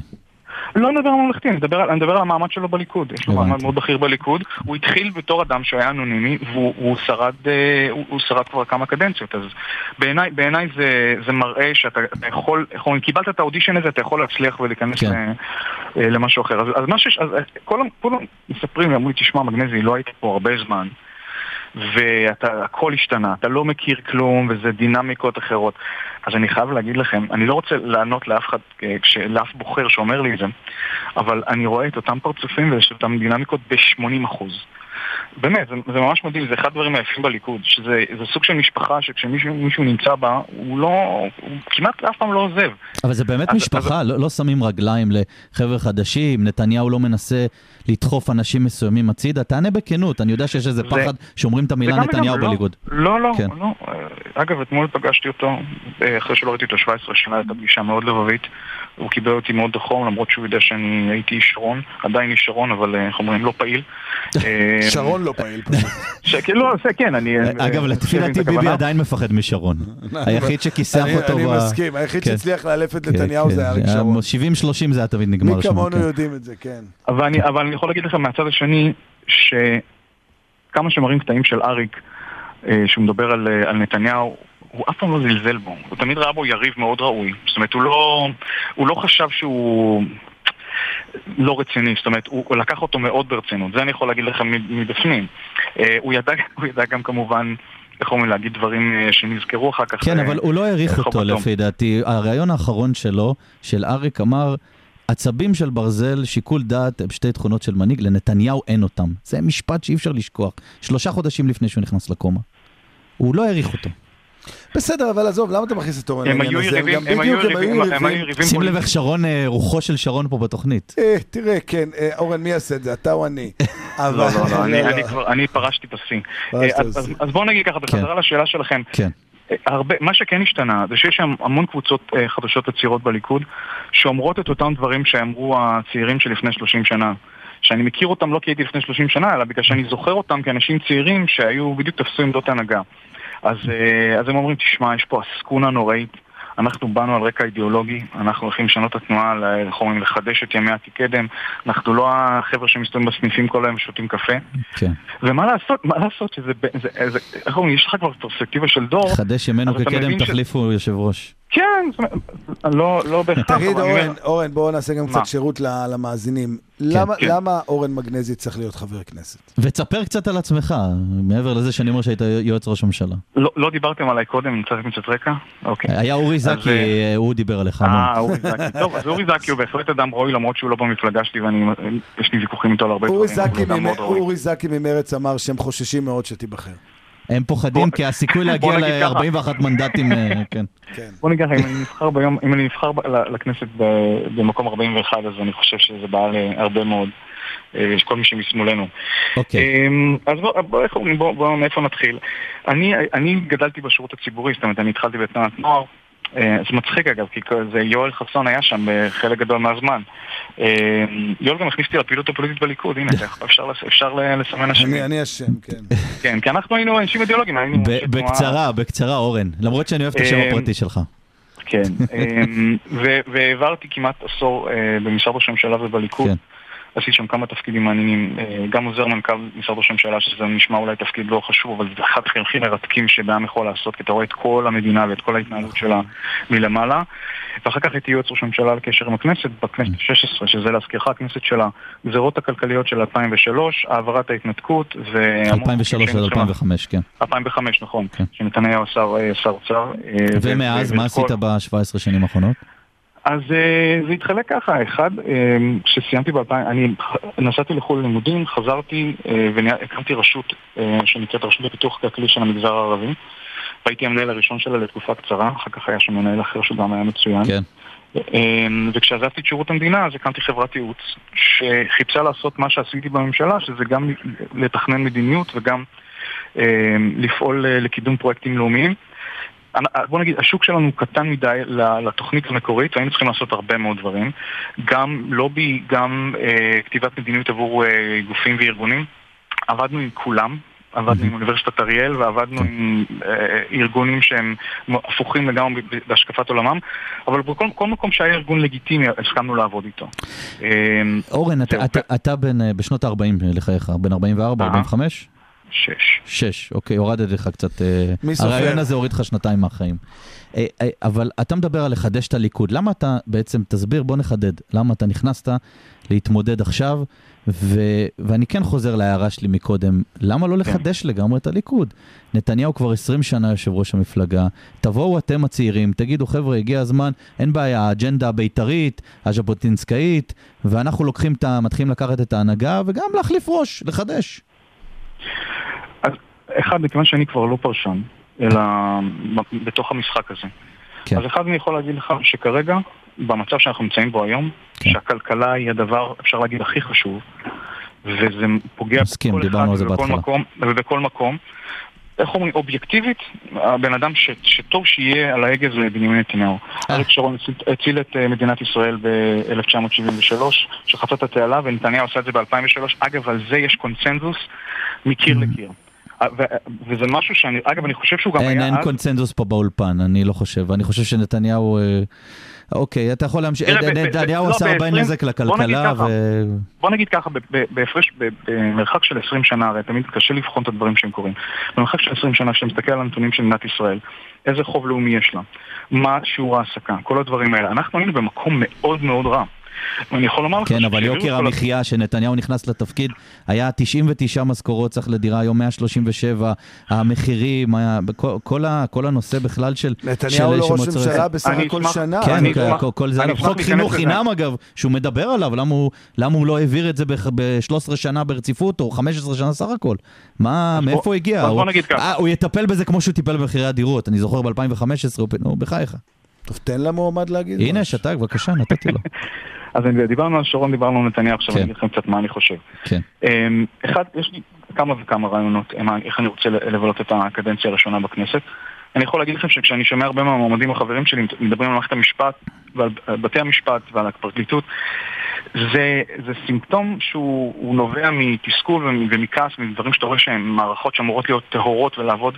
[0.75, 3.11] לא מדבר על ממלכתי, אני מדבר, על- אני מדבר על המעמד שלו בליכוד.
[3.11, 3.33] יש לו.
[3.33, 4.43] מעמד מאוד בכיר בליכוד.
[4.65, 9.35] הוא התחיל בתור אדם שהיה אנונימי, והוא הוא שרד, אה, הוא, שרד כבר כמה קדנציות.
[9.35, 9.41] אז
[9.99, 14.21] בעיניי בעיני זה, זה מראה שאתה אתה יכול, אומרים, קיבלת את האודישן הזה, אתה יכול
[14.21, 15.11] להצליח ולהיכנס כן.
[15.11, 15.33] ל-
[16.01, 16.61] אה, למשהו אחר.
[16.61, 18.17] אז, אז מה שיש, אז, אה, כל, כולם
[18.49, 20.87] מספרים לי, אמרו לי, תשמע, מגנזי, לא היית פה הרבה זמן.
[21.75, 25.73] והכל השתנה, אתה לא מכיר כלום וזה דינמיקות אחרות.
[26.27, 28.95] אז אני חייב להגיד לכם, אני לא רוצה לענות לאף אחד, אה,
[29.27, 30.45] לאף בוחר שאומר לי את זה,
[31.17, 34.43] אבל אני רואה את אותם פרצופים ואת אותם דינמיקות ב-80%.
[35.37, 39.01] באמת, זה, זה ממש מדהים, זה אחד הדברים היפים בליכוד, שזה זה סוג של משפחה
[39.01, 40.87] שכשמישהו מישהו נמצא בה, הוא לא,
[41.41, 42.71] הוא כמעט אף פעם לא עוזב.
[43.03, 47.45] אבל זה באמת אז- משפחה, לא, לא שמים רגליים לחבר'ה חדשים, נתניהו לא מנסה
[47.89, 51.95] לדחוף אנשים מסוימים הצידה, תענה בכנות, אני יודע שיש איזה זה- פחד שאומרים את המילה
[51.95, 52.75] נתניהו לא, בליכוד.
[52.87, 53.47] לא, לא, כן.
[53.59, 53.73] לא.
[54.35, 55.49] אגב, אתמול פגשתי אותו,
[56.01, 58.41] אה, אחרי שלא ראיתי אותו 17 שנה, הייתה פגישה מאוד לבבית.
[58.99, 62.71] הוא קיבל אותי מאוד בחום, למרות שהוא יודע שאני הייתי איש שרון, עדיין איש שרון,
[62.71, 63.81] אבל אה, איך אומרים, לא פעיל.
[64.45, 65.89] אה, שרון לא פעיל פשוט.
[66.29, 67.39] ש- לא, זה כן, אני...
[67.39, 68.43] אה, אגב, לפי דעתי.
[68.43, 69.77] ביבי עדיין מפחד משרון.
[70.25, 71.45] היחיד שכיסח אותו אני.
[71.57, 72.29] מסכים, היחיד כן.
[72.29, 74.17] שהצליח לאלף את כן, נתניהו כן, זה אריק שרון.
[74.17, 74.21] 70-30
[74.91, 75.69] זה היה תמיד נגמר מי שם.
[75.69, 76.01] כמונו כן.
[76.01, 76.81] יודעים את זה, כן.
[77.07, 78.93] אבל אני, יכול להגיד לכם מהצד השני,
[79.27, 82.01] שכמה שמראים קטעים של אריק,
[82.85, 84.37] שהוא מדבר על, על נתניהו,
[84.71, 85.75] הוא אף פעם לא זלזל בו.
[85.89, 87.33] הוא תמיד ראה בו יריב מאוד ראוי.
[87.47, 88.27] זאת אומרת, הוא לא,
[88.75, 90.03] הוא לא חשב שהוא...
[91.37, 94.51] לא רציני, זאת אומרת, הוא, הוא לקח אותו מאוד ברצינות, זה אני יכול להגיד לכם
[94.69, 95.27] מבפנים.
[95.79, 97.55] אה, הוא, ידע, הוא ידע גם כמובן,
[98.01, 100.05] איך אומרים, להגיד דברים אה, שנזכרו אחר כך.
[100.05, 101.23] כן, אה, אבל הוא לא העריך אותו.
[101.23, 102.01] לפי דעתי.
[102.05, 104.55] הריאיון האחרון שלו, של אריק, אמר,
[105.07, 109.09] עצבים של ברזל, שיקול דעת, הם שתי תכונות של מנהיג, לנתניהו אין אותם.
[109.23, 110.53] זה משפט שאי אפשר לשכוח.
[110.81, 112.39] שלושה חודשים לפני שהוא נכנס לקומה.
[113.17, 113.89] הוא לא העריך אותו.
[114.75, 116.79] בסדר, אבל עזוב, למה אתה מכניס את אורן הם לעניין היו הזה?
[116.79, 118.75] הם היו יריבים, הם היו יריבים שים לב.
[118.75, 120.95] איך שרון, אה, רוחו של שרון פה בתוכנית.
[120.99, 123.51] אה, תראה, כן, אה, אורן, מי יעשה את זה, אתה או אני?
[123.99, 124.17] לא, לא,
[124.51, 125.07] לא, אני- לא, אני לא.
[125.07, 126.19] כבר, אני פרשתי בשיא.
[126.53, 127.15] אה, אז- בשיא.
[127.19, 128.81] אז- בואו נגיד ככה, בחזרה לשאלה שלכם.
[128.93, 129.09] כן.
[129.51, 133.43] אה, הרבה, מה שכן השתנה זה שיש שם המון קבוצות אה, חדשות וצעירות בליכוד
[133.91, 137.13] שאומרות את אותם דברים שאמרו הצעירים שלפני 30 שנה.
[137.61, 140.79] שאני מכיר אותם לא כי הייתי לפני 30 שנה, אלא בגלל שאני זוכר אותם כאנשים
[140.87, 142.81] צעירים שהיו בדיוק תפסו עמדות הנהגה.
[143.43, 146.17] אז, אה, אז הם אומרים, תשמע, יש פה עסקונה נוראית,
[146.57, 149.33] אנחנו באנו על רקע אידיאולוגי, אנחנו הולכים לשנות את התנועה,
[149.67, 151.27] איך אומרים, לחדש את ימי התקדם,
[151.67, 154.33] אנחנו לא החבר'ה שמסתובבים בסניפים כל היום ושותים קפה.
[154.75, 154.91] כן.
[155.23, 159.15] ומה לעשות, מה לעשות שזה, זה, זה, איך אומרים, יש לך כבר פרספקטיבה של דור.
[159.15, 161.35] חדש ימינו כקדם, מבין ש- תחליפו יושב ראש.
[161.49, 161.61] כן,
[162.73, 163.57] לא, לא בהכרח.
[163.57, 165.11] תגיד, אבל אני אורן, אומר- אורן, בואו נעשה גם מה?
[165.11, 166.57] קצת שירות למאזינים.
[166.79, 167.27] למה- כן.
[167.29, 169.39] למה אורן מגנזי צריך להיות חבר כנסת?
[169.57, 170.75] ותספר קצת על עצמך,
[171.23, 173.15] מעבר לזה שאני אומר שהיית יועץ ראש הממשלה.
[173.35, 175.31] לא, לא דיברתם עליי קודם, נמצאתם קצת רקע?
[175.65, 175.97] אוקיי.
[175.97, 177.81] היה אורי זקי, אה, הוא דיבר עליך.
[177.81, 178.79] אה, אורי זקי.
[178.79, 182.39] טוב, אז אורי זקי הוא בהחלט אדם ראוי, למרות שהוא לא במפלגה שלי ויש לי
[182.39, 183.87] ויכוחים איתו על הרבה אורי דברים.
[183.97, 186.71] אורי זקי ממרץ אמר שהם חוששים מאוד שתיבחר.
[187.29, 189.13] הם פוחדים כי הסיכוי להגיע בוא נגיד ככה.
[189.23, 190.65] ל-41 מנדטים, אה, כן.
[190.93, 191.09] כן.
[191.21, 192.91] בוא נגיד ככה, אם אני נבחר ביום, אם אני נבחר
[193.29, 197.09] לכנסת ב- במקום 41, אז אני חושב שזה בעל אה, הרבה מאוד.
[197.75, 198.87] אה, יש כל מי שמשמאלנו.
[199.37, 199.87] אוקיי.
[199.87, 202.19] אמ, אז בוא, בוא, איך אומרים, בוא, בוא, מאיפה נתחיל?
[202.67, 205.83] אני, אני גדלתי בשירות הציבורי, זאת אומרת, אני התחלתי בתנועת נוער.
[206.37, 207.39] אה, זה מצחיק אגב, כי
[207.73, 210.01] זה יואל חסון היה שם בחלק גדול מהזמן.
[210.57, 210.65] אמ,
[211.41, 213.11] יואל גם הכניס אותי לפעילות הפוליטית בליכוד, הנה,
[213.45, 215.03] אפשר, לסמן אני אשמים.
[215.03, 215.95] אני אשם, כן.
[216.21, 217.83] כן, כי אנחנו היינו אנשים אידיאולוגיים, היינו...
[218.09, 219.49] בקצרה, בקצרה, אורן.
[219.61, 220.99] למרות שאני אוהב את השם אה, הפרטי שלך.
[221.65, 221.81] כן,
[222.91, 226.29] ו- והעברתי כמעט עשור אה, במשרד ראש הממשלה ובליכוד.
[226.95, 230.95] עשיתי שם כמה תפקידים מעניינים, אה, גם עוזר מנכ"ל משרד ראש הממשלה, שזה נשמע אולי
[230.95, 234.33] תפקיד לא חשוב, אבל זה אחד הכי מרתקים שבעם יכול לעשות, כי אתה רואה את
[234.33, 236.01] כל המדינה ואת כל ההתנהלות שלה
[236.49, 237.01] מלמעלה.
[237.65, 241.59] ואחר כך הייתי יועץ ראש הממשלה לקשר עם הכנסת בכנסת ה-16, שזה להזכירך הכנסת של
[242.05, 245.43] הגזרות הכלכליות של 2003, העברת ההתנתקות ו...
[245.53, 246.99] 2003 עד 2005, כן.
[247.21, 248.23] 2005, נכון, כן.
[248.31, 249.91] שנתניהו שר אה, אוצר.
[250.05, 252.78] אה, ומאז, מה עשית ב-17 שנים האחרונות?
[253.23, 256.87] אז אה, זה התחלק ככה, אחד, אה, כשסיימתי ב-2000, אני
[257.37, 263.13] נסעתי לחו"ל ללימודים, חזרתי אה, והקמתי רשות אה, שנקראת רשות לפיתוח כלכלי של המגזר הערבי.
[263.85, 267.43] והייתי המנהל הראשון שלה לתקופה קצרה, אחר כך היה שם מנהל אחר שגם היה מצוין.
[267.45, 267.61] כן.
[268.93, 270.97] וכשעזבתי את שירות המדינה אז הקמתי חברת ייעוץ
[271.35, 274.13] שחיפשה לעשות מה שעשיתי בממשלה, שזה גם
[274.55, 275.83] לתכנן מדיניות וגם
[277.17, 278.93] לפעול אה, לקידום פרויקטים לאומיים.
[280.09, 281.61] בוא נגיד, השוק שלנו קטן מדי
[282.05, 284.31] לתוכנית המקורית, והיינו צריכים לעשות הרבה מאוד דברים.
[284.85, 287.89] גם לובי, גם אה, כתיבת מדיניות עבור אה,
[288.27, 289.05] גופים וארגונים.
[289.67, 290.57] עבדנו עם כולם,
[290.93, 293.29] עבדנו עם אוניברסיטת אריאל ועבדנו עם אה,
[293.73, 294.55] ארגונים שהם
[294.87, 296.79] הפוכים לגמרי בהשקפת עולמם,
[297.27, 300.07] אבל בכל כל מקום שהיה ארגון לגיטימי הסכמנו לעבוד איתו.
[300.63, 300.69] אה,
[301.31, 301.85] אורן, אתה- זהו.
[301.85, 303.13] אתה- אתה בן, אה, בשנות ה-40
[303.55, 304.69] לחייך, בן 44, אה.
[304.69, 305.27] 45?
[305.71, 306.21] שש.
[306.25, 307.81] שש, אוקיי, הורדתי לך קצת...
[307.81, 308.49] אה, מי סופר?
[308.49, 309.97] הרעיון הזה הוריד לך שנתיים מהחיים.
[310.57, 312.71] אה, אה, אבל אתה מדבר על לחדש את הליכוד.
[312.71, 314.53] למה אתה בעצם, תסביר, בוא נחדד.
[314.73, 315.49] למה אתה נכנסת
[316.09, 317.03] להתמודד עכשיו,
[317.47, 317.81] ו,
[318.19, 321.93] ואני כן חוזר להערה שלי מקודם, למה לא לחדש לגמרי את הליכוד?
[322.33, 324.47] נתניהו כבר 20 שנה יושב ראש המפלגה,
[324.81, 330.33] תבואו אתם הצעירים, תגידו חבר'ה, הגיע הזמן, אין בעיה, האג'נדה הבית"רית, הז'בוטינסקאית,
[330.65, 331.59] ואנחנו לוקחים את ה...
[331.61, 334.41] מתחילים לקחת את ההנהגה, וגם להחליף ראש, לחדש.
[336.03, 336.11] אז
[336.59, 338.01] אחד, מכיוון שאני כבר לא פרשן,
[338.41, 338.61] אלא
[339.53, 340.47] בתוך המשחק הזה.
[341.05, 341.17] כן.
[341.17, 342.77] אז אחד אני יכול להגיד לך שכרגע,
[343.17, 344.49] במצב שאנחנו נמצאים בו היום,
[344.79, 344.89] כן.
[344.89, 347.19] שהכלכלה היא הדבר, אפשר להגיד, הכי חשוב,
[348.05, 348.45] וזה
[348.75, 350.07] פוגע מסכים, בכל אחד ובכל.
[350.07, 351.37] מקום, ובכל מקום.
[352.19, 353.17] איך אומרים, אובייקטיבית,
[353.51, 356.57] הבן אדם ש, שטוב שיהיה על ההגה זה בנימין נתניהו.
[356.89, 356.95] אה.
[356.95, 360.41] אריק שרון הציל, את אה, מדינת ישראל ב-1973,
[360.85, 362.81] שחצה את התעלה, ונתניהו עשה את זה ב-2003.
[362.99, 364.37] אגב, על זה יש קונצנזוס
[365.05, 365.41] מקיר Mm.
[365.41, 365.69] לקיר.
[366.21, 366.27] אה,
[366.87, 368.83] וזה משהו שאני, אגב, אני חושב שהוא גם אין, היה אין אז...
[368.83, 370.71] קונצנזוס פה באולפן, אני לא חושב.
[370.71, 371.79] אני חושב שנתניהו...
[372.71, 373.69] אוקיי, אתה יכול להמשיך.
[373.69, 375.93] נתניהו לא, עשה הרבה נזק לכלכלה.
[375.97, 376.03] ו...
[376.81, 377.29] בוא נגיד ככה,
[377.71, 378.11] בהפרש,
[378.47, 381.33] במרחק של 20 שנה, הרי תמיד קשה לבחון את הדברים שהם קורים.
[381.77, 383.99] במרחק של 20 שנה, כשאתה מסתכל על הנתונים של מדינת ישראל,
[384.45, 385.41] איזה חוב לאומי יש לה,
[385.91, 387.71] מה שיעור ההעסקה, כל הדברים האלה.
[387.71, 389.43] אנחנו היינו במקום מאוד מאוד רע.
[390.11, 393.11] ואני יכול לומר לך כן, אבל יוקר המחיה, שנתניהו נכנס לתפקיד,
[393.47, 396.53] היה 99 משכורות צריך לדירה, היום 137,
[396.89, 399.93] המחירים, היה- כל- כל ה- כל הנושא בכלל של...
[400.03, 402.21] נתניהו לא ראש ממשלה בסך אני הכל שנה.
[402.25, 403.93] כן, אני כל- אשמח- כל- כל זה, חוק חינוך.
[403.95, 407.05] חינם אגב, שהוא מדבר עליו, למה הוא- למה הוא לא העביר את זה
[407.35, 409.95] ב-13 שנה ברציפות, או 15 שנה סך הכל?
[410.39, 411.41] מה, מאיפה הוא הגיע?
[411.41, 412.01] בוא הוא- נגיד ככה.
[412.01, 414.83] אה, הוא יטפל בזה כמו שהוא טיפל במחירי הדירות, אני זוכר ב-2015,
[415.39, 415.95] נו, בחייך.
[416.45, 417.61] טוב, תן למועמד להגיד.
[417.61, 417.83] הנה.
[417.83, 418.99] שתק, בבקשה, נתתי לו.
[419.73, 421.59] אז אני- דיברנו על שרון, דיברנו על נתניהו, עכשיו כן.
[421.61, 422.55] אני אגיד לכם קצת מה אני חושב.
[422.83, 422.99] כן.
[423.23, 424.41] אמ, אחד, יש לי
[424.75, 425.73] כמה וכמה רעיונות
[426.05, 428.41] איך אני רוצה לבלות את הקדנציה הראשונה בכנסת.
[428.95, 432.33] אני יכול להגיד לכם שכשאני שומע הרבה מהמועמדים החברים שלי מדברים על מערכת המשפט
[432.75, 434.63] ועל על בתי המשפט ועל הפרקליטות,
[435.53, 441.29] זה, זה סימפטום שהוא הוא נובע מתסכול ומ- ומכעס, מדברים שאתה רואה שהן מערכות שאמורות
[441.29, 442.37] להיות טהורות ולעבוד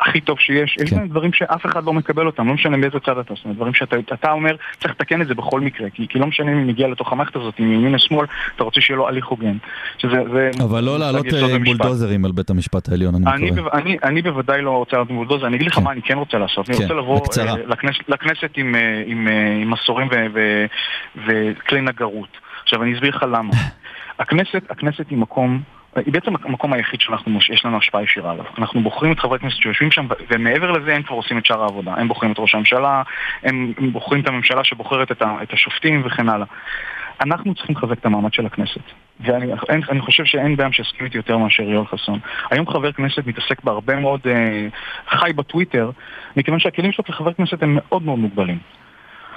[0.00, 0.76] הכי טוב שיש.
[0.80, 0.96] יש כן.
[0.96, 3.74] גם דברים שאף אחד לא מקבל אותם, לא משנה באיזה צד אתה, זאת אומרת, דברים
[3.74, 6.88] שאתה אתה אומר, צריך לתקן את זה בכל מקרה, כי, כי לא משנה אם מגיע
[6.88, 8.26] לתוך המערכת הזאת, אם ימין או שמאל,
[8.56, 9.56] אתה רוצה שיהיה לו הליך הוגן.
[9.98, 11.58] שזה, זה אבל לא לעלות אה.
[11.64, 13.62] בולדוזרים על בית המשפט העליון, אני אני, מקווה.
[13.70, 15.82] בו- אני, אני בוודאי לא רוצה לעלות בולדוזר, אני אגיד לך כן.
[15.82, 16.68] מה אני כן רוצה לעשות.
[16.70, 17.50] אני כן, רוצה לבוא בקצרה.
[17.50, 20.08] אה, לכנס, לכנסת עם, אה, עם, אה, עם מסורים
[21.26, 22.28] וכלי נגרות.
[22.62, 23.50] עכשיו אני אסביר לך למה.
[24.18, 25.77] הכנסת, הכנסת היא מקום...
[25.96, 28.44] היא בעצם המקום היחיד שאנחנו, יש לנו השפעה ישירה עליו.
[28.58, 31.94] אנחנו בוחרים את חברי הכנסת שיושבים שם, ומעבר לזה הם כבר עושים את שאר העבודה.
[31.94, 33.02] הם בוחרים את ראש הממשלה,
[33.42, 36.46] הם בוחרים את הממשלה שבוחרת את, השופטים וכן הלאה.
[37.20, 38.80] אנחנו צריכים לחזק את המעמד של הכנסת.
[39.20, 42.18] ואני חושב שאין בעיה שיסכים איתי יותר מאשר יואל חסון.
[42.50, 44.68] היום חבר כנסת מתעסק בהרבה מאוד, אה,
[45.08, 45.90] חי בטוויטר,
[46.36, 48.58] מכיוון שהכלים שלו כחבר כנסת הם מאוד מאוד מוגבלים.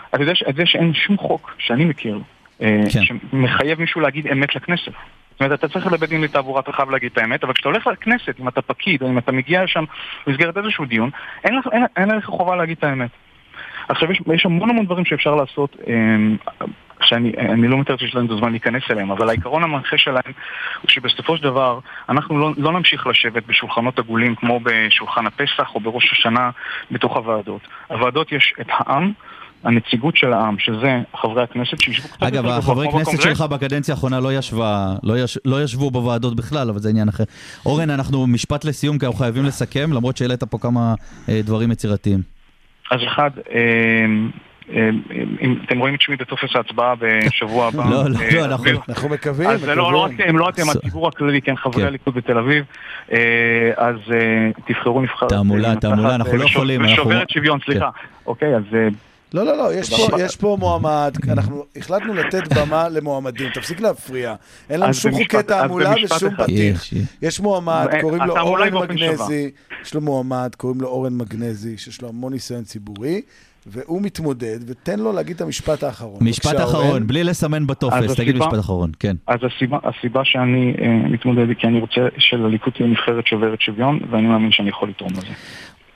[0.09, 2.19] אתה יודע, זה שאין שום חוק שאני מכיר,
[2.61, 2.99] אה, כן.
[3.03, 4.91] שמחייב מישהו להגיד אמת לכנסת.
[5.31, 7.87] זאת אומרת, אתה צריך לבית דין לתעבורה, אתה חייב להגיד את האמת, אבל כשאתה הולך
[7.87, 9.83] לכנסת, אם אתה פקיד, או אם אתה מגיע לשם
[10.27, 11.09] במסגרת איזשהו דיון,
[11.43, 13.09] אין לך, אין, אין לך חובה להגיד את האמת.
[13.89, 16.37] עכשיו, יש, יש המון המון דברים שאפשר לעשות, אמ,
[17.03, 20.31] שאני אני לא מתאר שיש לנו את הזמן להיכנס אליהם, אבל העיקרון המנחה שלהם
[20.81, 21.79] הוא שבסופו של דבר
[22.09, 26.49] אנחנו לא, לא נמשיך לשבת בשולחנות עגולים כמו בשולחן הפסח או בראש השנה
[26.91, 27.61] בתוך הוועדות.
[27.87, 29.11] הוועדות יש את העם
[29.63, 33.37] הנציגות של העם, שזה חברי הכנסת שישבו קצת אגב, יותר החברי גבוה, כמו כנסת בקונגרס.
[33.37, 37.23] שלך בקדנציה האחרונה לא ישבה, לא, יש, לא ישבו בוועדות בכלל, אבל זה עניין אחר.
[37.65, 40.93] אורן, אנחנו משפט לסיום, כי אנחנו חייבים לסכם, למרות שהעלית פה כמה
[41.29, 42.21] אה, דברים יצירתיים.
[42.91, 43.59] אז אחד, אה,
[44.75, 44.89] אה,
[45.41, 47.83] אם אתם רואים את שמי בטופס ההצבעה בשבוע הבא.
[47.91, 50.07] לא, לא, אה, לא, אנחנו- מקווים, אז זה לא לא.
[50.25, 51.87] הם, לא אתם, הציבור הכללי, כן, חברי כן.
[51.87, 52.63] הליכוד בתל אביב.
[53.11, 53.17] אה,
[53.77, 55.29] אז אה, תבחרו נבחרת.
[55.29, 57.89] תעמולה, אה, תעמולה, אנחנו לא אה, יכולים, ושוברת שוויון, סליחה.
[58.25, 58.87] אוקיי, אז אה,
[59.33, 60.21] לא, לא, לא, יש פה.
[60.21, 64.35] יש פה מועמד, אנחנו החלטנו לתת במה למועמדים, תפסיק להפריע.
[64.69, 66.43] אין לנו שום במשפט- חוקי תעמולה ושום אחד.
[66.43, 66.83] פתיח.
[66.83, 67.07] יש, יש.
[67.21, 69.51] יש מועמד, אה, קוראים לו אורן מגנזי,
[69.83, 73.21] יש לו מועמד, קוראים לו אורן מגנזי, שיש לו המון ניסיון ציבורי,
[73.67, 76.17] והוא מתמודד, ותן לו להגיד את המשפט האחרון.
[76.23, 77.07] משפט אחרון.
[77.07, 79.15] בלי לסמן בטופס, תגיד הסיבה- משפט אחרון, כן.
[79.27, 83.99] אז הסיבה, הסיבה שאני אה, מתמודד היא כי אני רוצה שלליכוד תהיה נבחרת שוברת שוויון,
[84.11, 85.27] ואני מאמין שאני יכול לתרום לזה.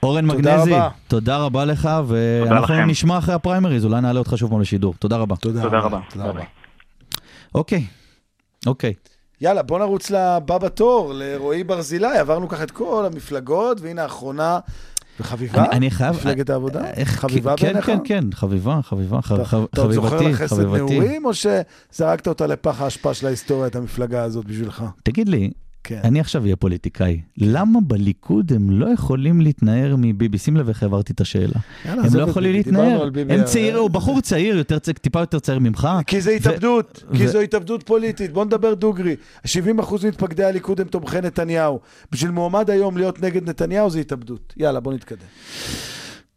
[0.06, 0.88] אורן מגנזי, רבה.
[1.08, 2.86] תודה רבה לך, ואנחנו.
[2.86, 4.94] נשמע אחרי הפריימריז, אולי נעלה אותך שוב פעם לשידור.
[4.98, 5.36] תודה רבה.
[5.36, 5.98] תודה תודה רבה.
[6.12, 6.32] תודה.
[7.54, 7.84] אוקיי,
[8.66, 8.92] אוקיי.
[9.40, 12.18] יאללה, בוא נרוץ לבא בתור, לרועי ברזילי.
[12.18, 14.58] עברנו ככה את כל המפלגות, והנה האחרונה,
[15.20, 15.64] וחביבה?
[15.64, 16.14] אני- אני חייב...
[16.16, 16.90] מפלגת העבודה?
[16.90, 17.86] איך- חביבה כן, בעיניך?
[17.86, 20.78] כן, כן, חביבה, חביבה, ח- אתה ח- אתה עוד זוכר חביבתי, לה חסד חביבתי.
[20.98, 24.84] נעורים, או שזרקת אותה לפח האשפה של ההיסטוריה, את המפלגה הזאת בשבילך?
[25.02, 25.50] תגיד לי,
[25.88, 26.00] כן.
[26.04, 30.38] אני עכשיו אהיה פוליטיקאי, למה בליכוד הם לא יכולים להתנער מביבי?
[30.38, 31.54] שים לב איך העברתי את יאללה, השאלה.
[31.84, 33.10] הם עזוב לא יכולים ביבי, להתנער.
[33.10, 35.88] ביבי, הם צעיר, הוא בחור צעיר, יותר טיפה יותר צעיר ממך.
[36.06, 38.32] כי זה ו- התאבדות, כי ו- זו התאבדות פוליטית.
[38.32, 39.16] בוא נדבר דוגרי.
[39.46, 41.80] 70% מתפקדי הליכוד הם תומכי נתניהו.
[42.12, 44.54] בשביל מועמד היום להיות נגד נתניהו זה התאבדות.
[44.56, 45.26] יאללה, בוא נתקדם.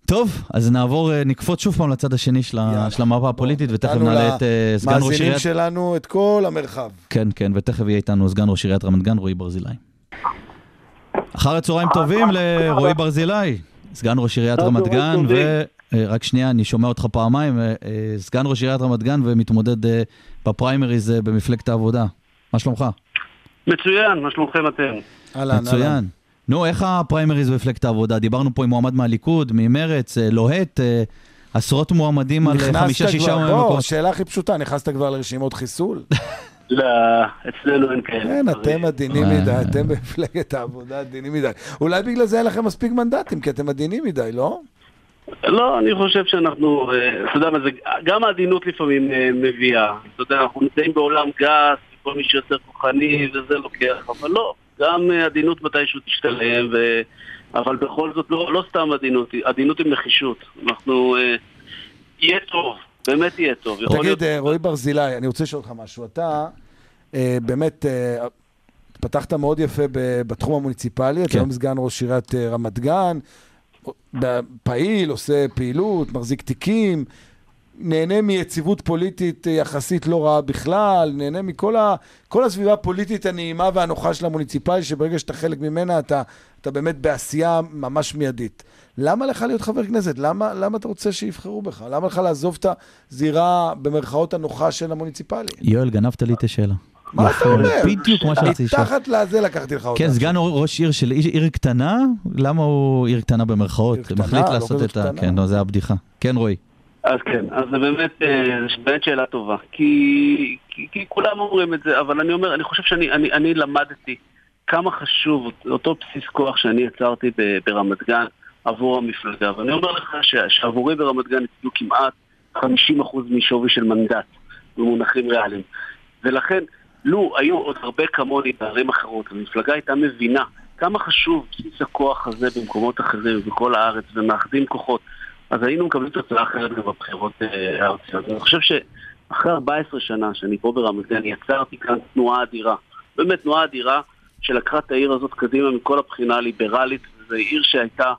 [0.10, 2.58] טוב, אז נעבור, אה, נקפוץ שוב פעם לצד השני של.
[2.90, 5.42] של המפה הפוליטית, ותכף נעלה את אה, סגן ראש מאזינים עיריית...
[5.42, 6.90] שלנו את כל המרחב.
[7.10, 9.70] כן, כן, ותכף יהיה איתנו סגן ראש עיריית רמת גן, רועי ברזילי.
[11.36, 13.58] אחר הצהריים טובים לרועי ברזילי,
[13.94, 15.16] סגן ראש עיריית רמת גן,
[15.94, 17.74] ורק שנייה, אני שומע אותך פעמיים, אה, אה,
[18.18, 20.02] סגן ראש עיריית רמת גן ומתמודד אה,
[20.46, 22.06] בפריימריז אה, במפלגת העבודה.
[22.54, 22.86] מה שלומך?
[23.68, 24.84] מצוין, מה שלומכם אתם?
[25.36, 25.62] אהלן, אהלן.
[25.62, 26.19] מצוין.
[26.50, 28.20] נו, איך הפריימריז במפלגת העבודה?
[28.20, 31.04] דיברנו פה עם מועמד מהליכוד, ממרץ, אה, לוהט, אה,
[31.54, 33.84] עשרות מועמדים על אה, נכנסת חמישה-שישה כבר, בוא, מקומות.
[33.84, 36.04] שאלה הכי פשוטה, נכנסת כבר לרשימות חיסול?
[36.70, 36.86] לא,
[37.50, 38.24] אצלנו אין כאלה.
[38.24, 39.24] כן, אתם עדינים.
[39.24, 41.50] מדי, אתם במפלגת העבודה עדינים מדי.
[41.82, 44.60] אולי בגלל זה אין לכם מספיק מנדטים, כי אתם עדינים מדי, לא?
[45.44, 46.92] לא, אני חושב שאנחנו,
[47.30, 47.70] אתה יודע מה זה,
[48.04, 49.94] גם העדינות לפעמים אה, מביאה.
[50.16, 55.12] אתה יודע, אנחנו נמצאים בעולם גס, כל מי שיותר כוחני וזה לוקח, אבל לא, גם
[55.12, 57.02] אה, עדינות מתישהו תשתלם, ו...
[57.56, 60.38] אבל בכל זאת לא, לא סתם עדינות, עדינות עם נחישות.
[60.70, 61.36] אנחנו, אה,
[62.20, 62.76] יהיה טוב,
[63.08, 63.82] באמת יהיה טוב.
[63.82, 66.06] יכול להיות- תגיד, אה, רועי ברזילי, אני רוצה לשאול אותך משהו.
[66.06, 66.48] אתה
[67.16, 68.28] אה, באמת אה,
[69.02, 71.38] פתחת מאוד יפה ב- בתחום המוניציפלי, אתה כן.
[71.40, 73.20] היום סגן ראש עיריית אה, רמת גן,
[74.64, 77.06] פעיל, עושה פעילות, מחזיק תיקים,
[77.80, 81.96] נהנה מיציבות פוליטית אה, יחסית לא רעה בכלל, נהנה מכל ה,
[82.28, 86.22] כל הסביבה הפוליטית הנעימה והנוחה של המוניציפלי, שברגע שאתה חלק ממנה אתה,
[86.62, 88.64] אתה באמת בעשייה ממש מיידית.
[88.98, 90.20] למה לך להיות חבר כנסת?
[90.20, 91.84] למה, למה אתה רוצה שיבחרו בך?
[91.90, 92.66] למה לך לעזוב את
[93.12, 95.48] הזירה במרכאות הנוחה של המוניציפלי?
[95.62, 96.74] יואל, גנבת לי את השאלה.
[97.14, 97.70] מה אתה יפה, אומר?
[97.86, 98.82] בדיוק מה שרציתי לשאול.
[98.82, 99.98] מתחת לזה לקחתי לך אותה.
[99.98, 101.98] כן, סגן ראש עיר של עיר קטנה,
[102.36, 103.98] למה הוא עיר קטנה במרכאות?
[103.98, 105.12] עיר קטנה, מחליט לא לעשות את ה...
[105.16, 105.94] כן, לא, זה הבדיחה.
[106.20, 106.56] כן, רועי.
[107.04, 109.56] אז כן, אז זה באמת, אה, באמת שאלה טובה.
[109.72, 113.54] כי, כי, כי כולם אומרים את זה, אבל אני אומר, אני חושב שאני אני, אני
[113.54, 114.16] למדתי
[114.68, 117.32] כמה חשוב אותו בסיס כוח שאני יצרתי
[117.66, 118.26] ברמת גן
[118.66, 119.52] עבור המפלגה.
[119.58, 122.14] ואני אומר לך ש, שעבורי ברמת גן הצביעו כמעט
[122.58, 122.62] 50%
[123.30, 124.26] משווי של מנדט
[124.78, 125.62] במונחים ריאליים.
[126.24, 126.64] ולכן,
[127.06, 130.44] לו היו עוד הרבה כמוני בערים אחרות, המפלגה הייתה מבינה
[130.78, 135.02] כמה חשוב בסיס הכוח הזה במקומות אחרים ובכל הארץ, ומאחדים כוחות.
[135.50, 138.30] אז היינו מקבלים תוצאה אחרת גם בבחירות אה, הארציות.
[138.30, 142.76] אני חושב שאחרי 14 שנה שאני פה ברמת גן, יצרתי כאן תנועה אדירה.
[143.16, 144.02] באמת תנועה אדירה
[144.42, 148.14] שלקחה את העיר הזאת קדימה מכל הבחינה הליברלית, וזו עיר שהייתה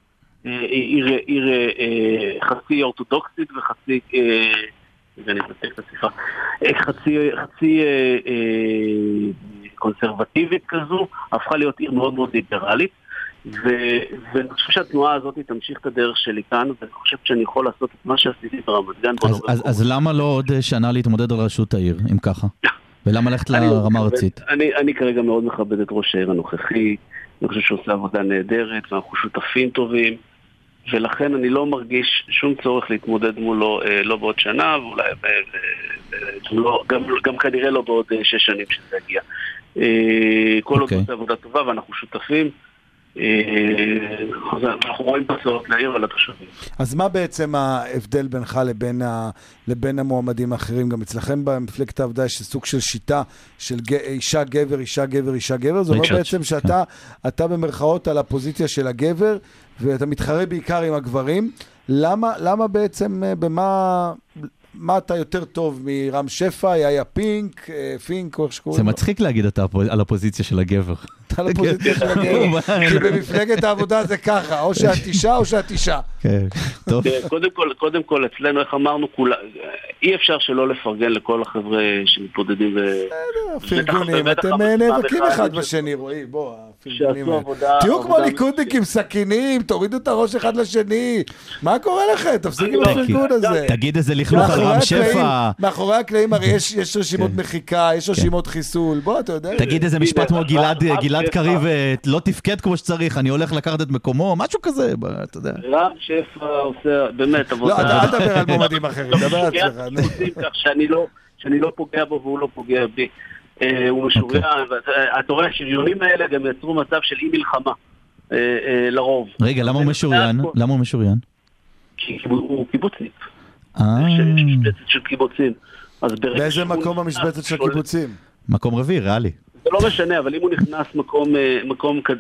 [0.46, 4.00] אה, עיר, אה, חצי אורתודוקסית וחצי...
[5.24, 6.08] ואני מנתק את השיחה.
[6.74, 9.32] חצי, חצי אה, אה,
[9.74, 12.90] קונסרבטיבית כזו, הפכה להיות עיר מאוד מאוד ליברלית.
[13.46, 18.06] ואני חושב שהתנועה הזאת תמשיך את הדרך שלי כאן, ואני חושב שאני יכול לעשות את
[18.06, 19.14] מה שעשיתי ברמת גן.
[19.24, 22.46] אז- אז- אז למה לא עוד שנה להתמודד על ראשות העיר, אם ככה?
[23.06, 24.40] ולמה ללכת מאוד לרמה הארצית?
[24.48, 26.96] אני, אני כרגע מאוד מכבד את ראש העיר הנוכחי,
[27.42, 30.16] אני חושב שהוא עושה עבודה נהדרת, ואנחנו שותפים טובים,
[30.92, 35.56] ולכן אני לא מרגיש שום צורך להתמודד מולו אה, לא בעוד שנה, ואולי ב, ב,
[36.52, 39.20] לא, גם, גם כנראה לא בעוד אה, שש שנים שזה יגיע.
[39.76, 40.96] אה, כל עוד אוקיי.
[40.96, 42.50] הוא עושה עבודה טובה ואנחנו שותפים, אה,
[43.16, 46.48] אנחנו רואים תוצאות לעיר ולתושבים.
[46.78, 49.30] אז מה בעצם ההבדל בינך לבין, ה...
[49.68, 50.88] לבין המועמדים האחרים?
[50.88, 53.22] גם אצלכם במפלגת העבודה יש סוג של שיטה
[53.58, 53.94] של ג...
[53.94, 55.82] אישה גבר, אישה גבר, אישה גבר.
[55.82, 56.82] זה אומר בעצם שאתה
[57.28, 59.36] אתה במרכאות על הפוזיציה של הגבר,
[59.80, 61.50] ואתה מתחרה בעיקר עם הגברים.
[61.88, 64.12] למה, למה בעצם, אה, במה...
[64.74, 68.90] מה אתה יותר טוב מרם שפע, יאיה פינק, אה, פינק, או איך זה שקוראים לו?
[68.90, 70.94] מצחיק להגיד אתה על הפוזיציה של הגבר.
[71.32, 72.60] אתה על הפוזיציה של הגבר.
[72.88, 76.00] כי במפלגת העבודה זה ככה, או שאת אישה או שאת אישה.
[76.22, 76.46] כן,
[76.88, 77.04] טוב.
[77.28, 79.06] קודם כל, קודם כל, אצלנו, איך אמרנו,
[80.02, 82.80] אי אפשר שלא לפרגן לכל החבר'ה שמתמודדים ו...
[83.68, 87.26] פרגונים, אתם נאבקים אחד בשני, רועי, בוא, הפרגונים.
[87.80, 91.22] תהיו כמו ליכודניקים, סכינים, תורידו את הראש אחד לשני.
[91.62, 92.36] מה קורה לכם?
[92.42, 93.64] תפסיקו עם לא, הפרגון הזה.
[93.68, 95.50] תגיד איזה לכלוך על רם שפע.
[95.58, 97.40] מאחורי הקלעים הרי יש- יש רשימות כן.
[97.40, 99.56] מחיקה, יש רשימות חיסול, בוא, אתה יודע.
[99.58, 100.82] תגיד איזה משפט כמו גלעד
[101.20, 101.32] גלעד.
[101.32, 104.92] קריב אה, לא תפקד כמו שצריך, אני הולך לקחת את מקומו, משהו כזה,
[105.22, 105.52] אתה יודע.
[105.70, 107.74] רם שפע עושה באמת עבודה...
[107.74, 110.44] לא, אתה- אל תדבר על מועמדים אחרים, דבר על עצמך.
[110.52, 111.06] שאני לא-
[111.38, 113.08] שאני לא פוגע בו והוא לא פוגע בי.
[113.62, 117.72] אה, הוא משוריין, ואתה רואה, השריונים האלה גם יצרו מצב של אי מלחמה,
[118.32, 119.28] אה, אה, לרוב.
[119.42, 120.40] רגע, למה הוא משוריין?
[120.54, 121.14] למה הוא משוריין?
[121.96, 123.12] כי הוא קיבוצניק.
[123.80, 125.52] אה, יש משבצת של קיבוצים.
[126.20, 128.08] באיזה מקום המשבצת של הקיבוצים?
[128.48, 129.30] מקום רביעי, ריאלי.
[129.64, 132.14] זה לא משנה, אבל אם הוא נכנס מקום, אה, מקום, אה,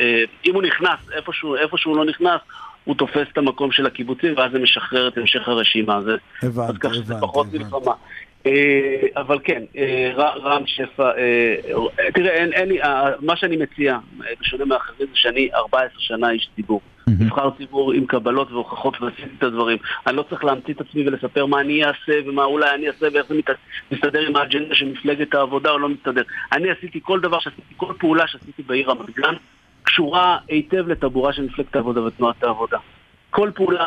[0.00, 2.40] אה, אם הוא נכנס איפשהו, איפשהו לא נכנס,
[2.84, 6.02] הוא תופס את המקום של הקיבוצים, ואז זה משחרר את המשך הרשימה.
[6.02, 7.64] זה, אז הבנתי, כך שזה הבנתי, פחות הבנתי.
[7.64, 7.92] מלחמה.
[8.46, 8.52] אה,
[9.16, 11.54] אבל כן, אה, רם שפע, אה,
[12.14, 12.78] תראה, אין, אין לי,
[13.20, 13.98] מה שאני מציע,
[14.40, 16.80] בשונה מאחרים, זה שאני 14 שנה איש ציבור.
[17.18, 19.78] נבחר ציבור עם קבלות והוכחות ועשיתי את הדברים.
[20.06, 23.26] אני לא צריך להמציא את עצמי ולספר מה אני אעשה ומה אולי אני אעשה ואיך
[23.28, 23.50] זה מת-
[23.92, 26.22] מסתדר עם האג'נדה של מפלגת העבודה או לא מסתדר.
[26.52, 29.34] אני עשיתי כל דבר שעשיתי, כל פעולה שעשיתי בעיר רמת גן,
[29.82, 32.78] קשורה היטב לטבורה של מפלגת העבודה ותנועת העבודה.
[33.30, 33.86] כל פעולה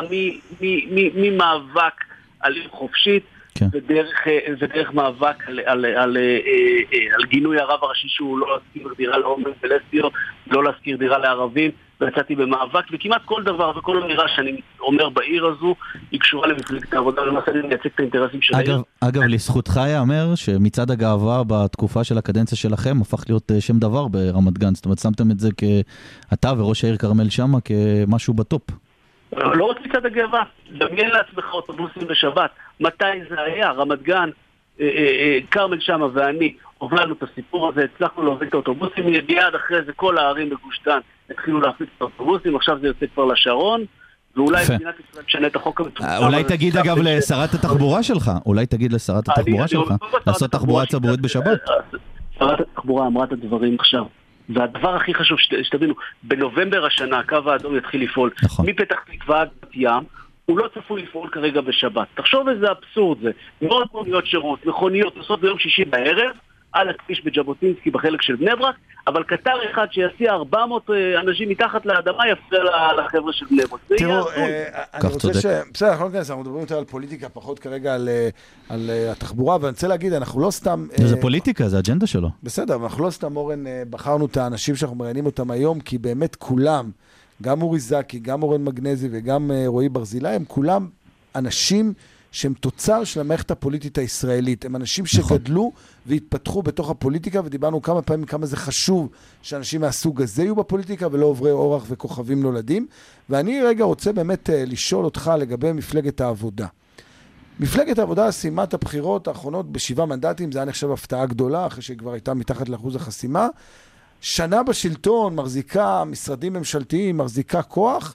[1.14, 2.04] ממאבק
[2.40, 3.24] על עיר חופשית
[3.54, 3.68] כן.
[3.72, 6.22] ודרך, אה, ודרך מאבק על, על, על, אה,
[6.92, 10.12] אה, על גינוי הרב הראשי שהוא לא להשכיר דירה להומואים ולסביות,
[10.50, 15.74] לא להשכיר דירה לערבים, ויצאתי במאבק, וכמעט כל דבר וכל אמירה שאני אומר בעיר הזו,
[16.10, 18.74] היא קשורה למפלגת העבודה, ולמעשה אני מייצג את האינטרסים של העיר.
[18.74, 24.08] אגב, אגב, לזכותך ייאמר שמצעד הגאווה בתקופה של הקדנציה שלכם הפך להיות אה, שם דבר
[24.08, 24.74] ברמת גן.
[24.74, 25.48] זאת אומרת, שמתם את זה
[26.30, 28.62] כאתה וראש העיר כרמל שאמה כמשהו בטופ.
[29.36, 32.50] לא רק מצד הגאווה, דמיין לעצמך אוטובוסים בשבת.
[32.80, 33.70] מתי זה היה?
[33.70, 34.30] רמת גן,
[34.80, 39.54] אה, אה, אה, כרמל שאמה ואני הובלנו את הסיפור הזה, הצלחנו להוביל את האוטובוסים, מיד
[39.56, 40.98] אחרי זה כל הערים בגוש דן
[41.30, 43.84] התחילו להפיץ את האוטובוסים, עכשיו זה יוצא כבר לשרון,
[44.36, 44.64] ואולי.
[44.74, 46.04] מדינת ישראל תשנה את החוק המטומטם.
[46.04, 46.44] אה, אולי.
[46.44, 49.94] תגיד אגב לשרת התחבורה שלך, אולי תגיד לשרת התחבורה שלך,
[50.26, 51.60] לעשות תחבורה ציבורית בשבת.
[52.38, 54.04] שרת התחבורה אמרה את הדברים עכשיו.
[54.48, 58.30] והדבר הכי חשוב שת- שתבינו, בנובמבר השנה הקו האדום יתחיל לפעול.
[58.42, 58.66] נכון.
[58.68, 60.02] מפתח תקווה עד בת ים,
[60.46, 62.06] הוא לא צפוי לפעול כרגע בשבת.
[62.14, 63.30] תחשוב איזה אבסורד זה.
[63.62, 66.36] מאות מוניות שירות, מכוניות נוסעות ביום שישי בערב,
[66.74, 68.74] על הכביש בז'בוטינסקי בחלק של בני ברק,
[69.06, 72.62] אבל קטר אחד שיסיע 400 אה, אנשים מתחת לאדמה יפריע
[72.98, 73.80] לחבר'ה של בני ברק.
[73.98, 74.28] תראו.
[74.28, 75.34] אה, אני רוצה.
[75.34, 75.46] ש...
[75.74, 78.28] בסדר, אנחנו לא ניכנס, אנחנו מדברים יותר על פוליטיקה, פחות כרגע על, אה,
[78.68, 80.86] על התחבורה, ואני רוצה להגיד, אנחנו לא סתם...
[80.96, 82.30] זה פוליטיקה, זה אג'נדה שלו.
[82.42, 86.36] בסדר, אבל אנחנו לא סתם, אורן, בחרנו את האנשים שאנחנו מראיינים אותם היום, כי באמת
[86.36, 86.90] כולם,
[87.42, 90.88] גם אורי זקי, גם אורן מגנזי וגם רועי ברזילי, הם כולם
[91.34, 91.92] אנשים
[92.34, 94.64] שהם תוצר של המערכת הפוליטית הישראלית.
[94.64, 95.38] הם אנשים נכון.
[95.38, 95.72] שגדלו
[96.06, 99.08] והתפתחו בתוך הפוליטיקה, ודיברנו כמה פעמים כמה זה חשוב
[99.42, 102.86] שאנשים מהסוג הזה יהיו בפוליטיקה ולא עוברי אורח וכוכבים נולדים.
[103.30, 106.66] ואני רגע רוצה באמת אה, לשאול אותך לגבי מפלגת העבודה.
[107.60, 111.98] מפלגת העבודה סיימה את הבחירות האחרונות בשבעה מנדטים, זה היה נחשב הפתעה גדולה, אחרי שהיא
[111.98, 113.48] כבר הייתה מתחת לאחוז החסימה.
[114.20, 118.14] שנה בשלטון, מחזיקה משרדים ממשלתיים, מחזיקה כוח,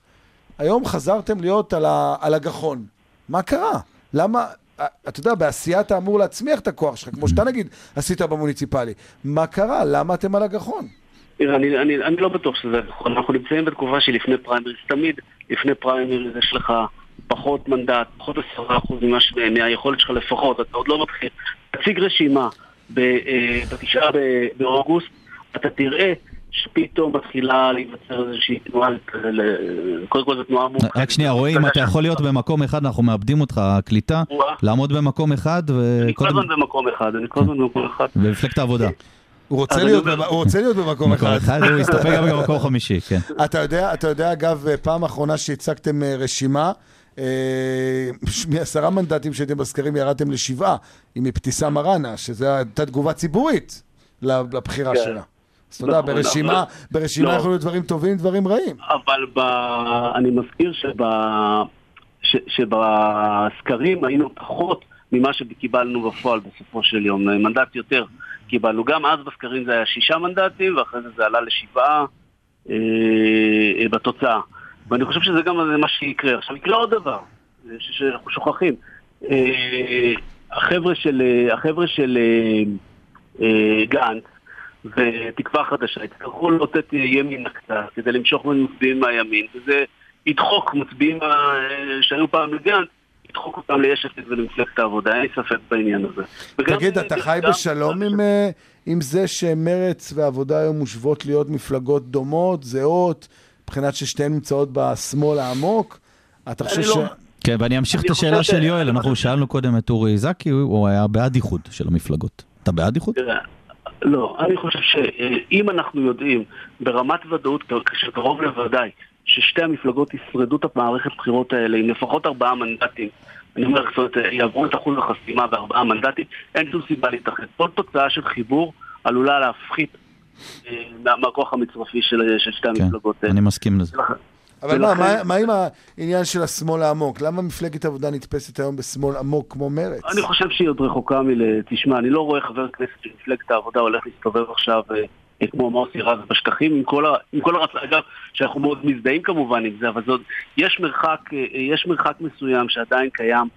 [0.57, 2.86] היום חזרתם להיות על, ה, על הגחון.
[3.30, 3.80] מה קרה?
[4.14, 4.45] למה,
[4.80, 8.93] אה, אתה יודע, בעשייה אתה אמור להצמיח את הכוח שלך, כמו שאתה נגיד עשית במוניציפלי.
[9.24, 9.86] מה קרה?
[9.86, 10.88] למה אתם על הגחון?
[11.38, 13.12] תראה, אני, אני, אני לא בטוח שזה נכון.
[13.18, 14.76] אנחנו נמצאים בתקופה שלפני פריימריז.
[14.88, 16.74] תמיד לפני פריימריז יש לך
[17.28, 20.60] פחות מנדט, פחות עשרה אחוז ממה ש- מהיכולת שלך לפחות.
[20.60, 21.30] אתה עוד לא מתחיל.
[21.72, 22.49] תציג רשימה
[22.97, 23.03] אה,
[23.72, 24.10] בתשעה
[24.57, 25.07] באוגוסט,
[25.55, 26.14] אתה תראה
[26.52, 28.89] שפתאום מתחילה להיווצר איזושהי תנועה,
[30.10, 30.97] קודם כל זו תנועה מורכבת.
[30.97, 34.24] רק שנייה, רועי, אם אתה יכול להיות במקום אחד, אנחנו מאבדים אותך, הקליטה.
[34.64, 35.64] לעמוד במקום אחד,
[36.04, 38.08] אני כל הזמן במקום אחד, אני כל הזמן במקום אחד.
[38.16, 38.89] במפלגת העבודה.
[39.47, 41.38] הוא רוצה, להיות, אומר- הוא רוצה להיות במקום מקום אחד.
[41.38, 43.20] אחד, הוא יסתפק גם במקום חמישי, כן.
[43.45, 46.72] אתה יודע, אתה יודע, אגב, פעם אחרונה שהצגתם אה, רשימה,
[47.20, 48.10] אה,
[48.50, 50.76] מעשרה מנדטים שהייתם בסקרים ירדתם לשבעה,
[51.16, 53.84] עם אבתיסאם מראענה, שזו הייתה תגובה ציבורית
[54.22, 55.02] לבחירה כן.
[55.04, 55.22] שלה.
[55.72, 57.34] אז אתה יודע, ברשימה, אבל- ברשימה לא.
[57.34, 58.76] יכולים להיות דברים טובים, דברים רעים.
[58.80, 59.41] אבל.
[60.15, 60.74] אני מזכיר.
[62.47, 68.05] שבסקרים היינו פחות ממה שקיבלנו בפועל בסופו של יום, מנדט יותר
[68.47, 68.84] קיבלנו.
[68.84, 72.05] גם אז בסקרים זה היה שישה מנדטים, ואחרי זה זה עלה לשבעה
[72.70, 72.76] אה,
[73.82, 74.39] אה, בתוצאה.
[74.89, 76.38] ואני חושב שזה גם מה שיקרה.
[76.38, 77.20] עכשיו יקרה עוד דבר,
[77.70, 78.76] אה, שאנחנו שוכחים.
[80.51, 81.22] החבר'ה של,
[81.53, 82.17] החבר'ה של
[83.89, 84.24] גנץ
[84.86, 89.84] ותקווה חדשה יצטרכו לאותת ימינה קצת כדי למשוך מצביעים מהימין, וזה
[90.26, 91.28] ידחוק מצביעים אה,
[92.02, 92.88] שהיו פעם לגנץ,
[93.30, 96.22] ידחוק אותם ליש עתיד ולמפלגת העבודה, אין לי ספק בעניין הזה.
[96.56, 98.50] תגיד, אתה חי גם- בשלום עם, אה,
[98.86, 103.28] עם זה שמרץ ועבודה היום מושוות להיות מפלגות דומות, זהות,
[103.64, 106.00] מבחינת ששתיהן נמצאות בשמאל העמוק?
[106.52, 106.96] אתה חושב אני ש...
[106.96, 107.04] לא-
[107.44, 111.08] כן, ואני אמשיך את השאלה של יואל, אנחנו שאלנו קודם את אורי זקי, הוא היה
[111.08, 112.44] בעד איחוד של המפלגות.
[112.64, 113.16] אתה בעד איחוד?
[113.16, 113.36] תראה,
[114.02, 116.43] לא, אני חושב שאם אנחנו יודעים
[116.80, 118.89] ברמת ודאות של קרוב לוודאי
[119.26, 123.10] ששתי המפלגות ישרדו את המערכת בחירות האלה עם לפחות ארבעה מנדטים,
[123.56, 126.26] אני אומר, זאת אומרת, יעברו את אחוז החסימה בארבעה מנדטים,
[126.56, 127.43] אין שום סיבה להתאחד.
[127.58, 128.74] כל תוצאה של חיבור
[129.04, 129.89] עלולה להפחית
[130.68, 130.74] אה,
[131.04, 132.22] מה- מהכוח המצרפי של
[132.52, 133.34] שתי כן, המפלגות האלה.
[133.34, 133.97] אני מסכים לזה.
[134.64, 135.49] אבל מה, ולכן- מה, מה עם
[135.97, 137.22] העניין של השמאל העמוק?
[137.22, 140.01] למה מפלגת העבודה נתפסת היום בשמאל עמוק כמו מרץ?
[140.14, 141.62] אני חושב שהיא עוד רחוקה מל...
[141.70, 144.82] תשמע, אני לא רואה חבר כנסת של מפלגת העבודה הולך להסתובב עכשיו
[145.41, 147.14] אה, כמו מוסי רז בשטחים, עם כל, ה...
[147.34, 148.01] עם כל הרצון, אגב,
[148.34, 150.22] שאנחנו מאוד מזדהים כמובן עם זה, אבל זאת,
[150.57, 153.47] יש מרחק, אה, יש מרחק מסוים שעדיין קיים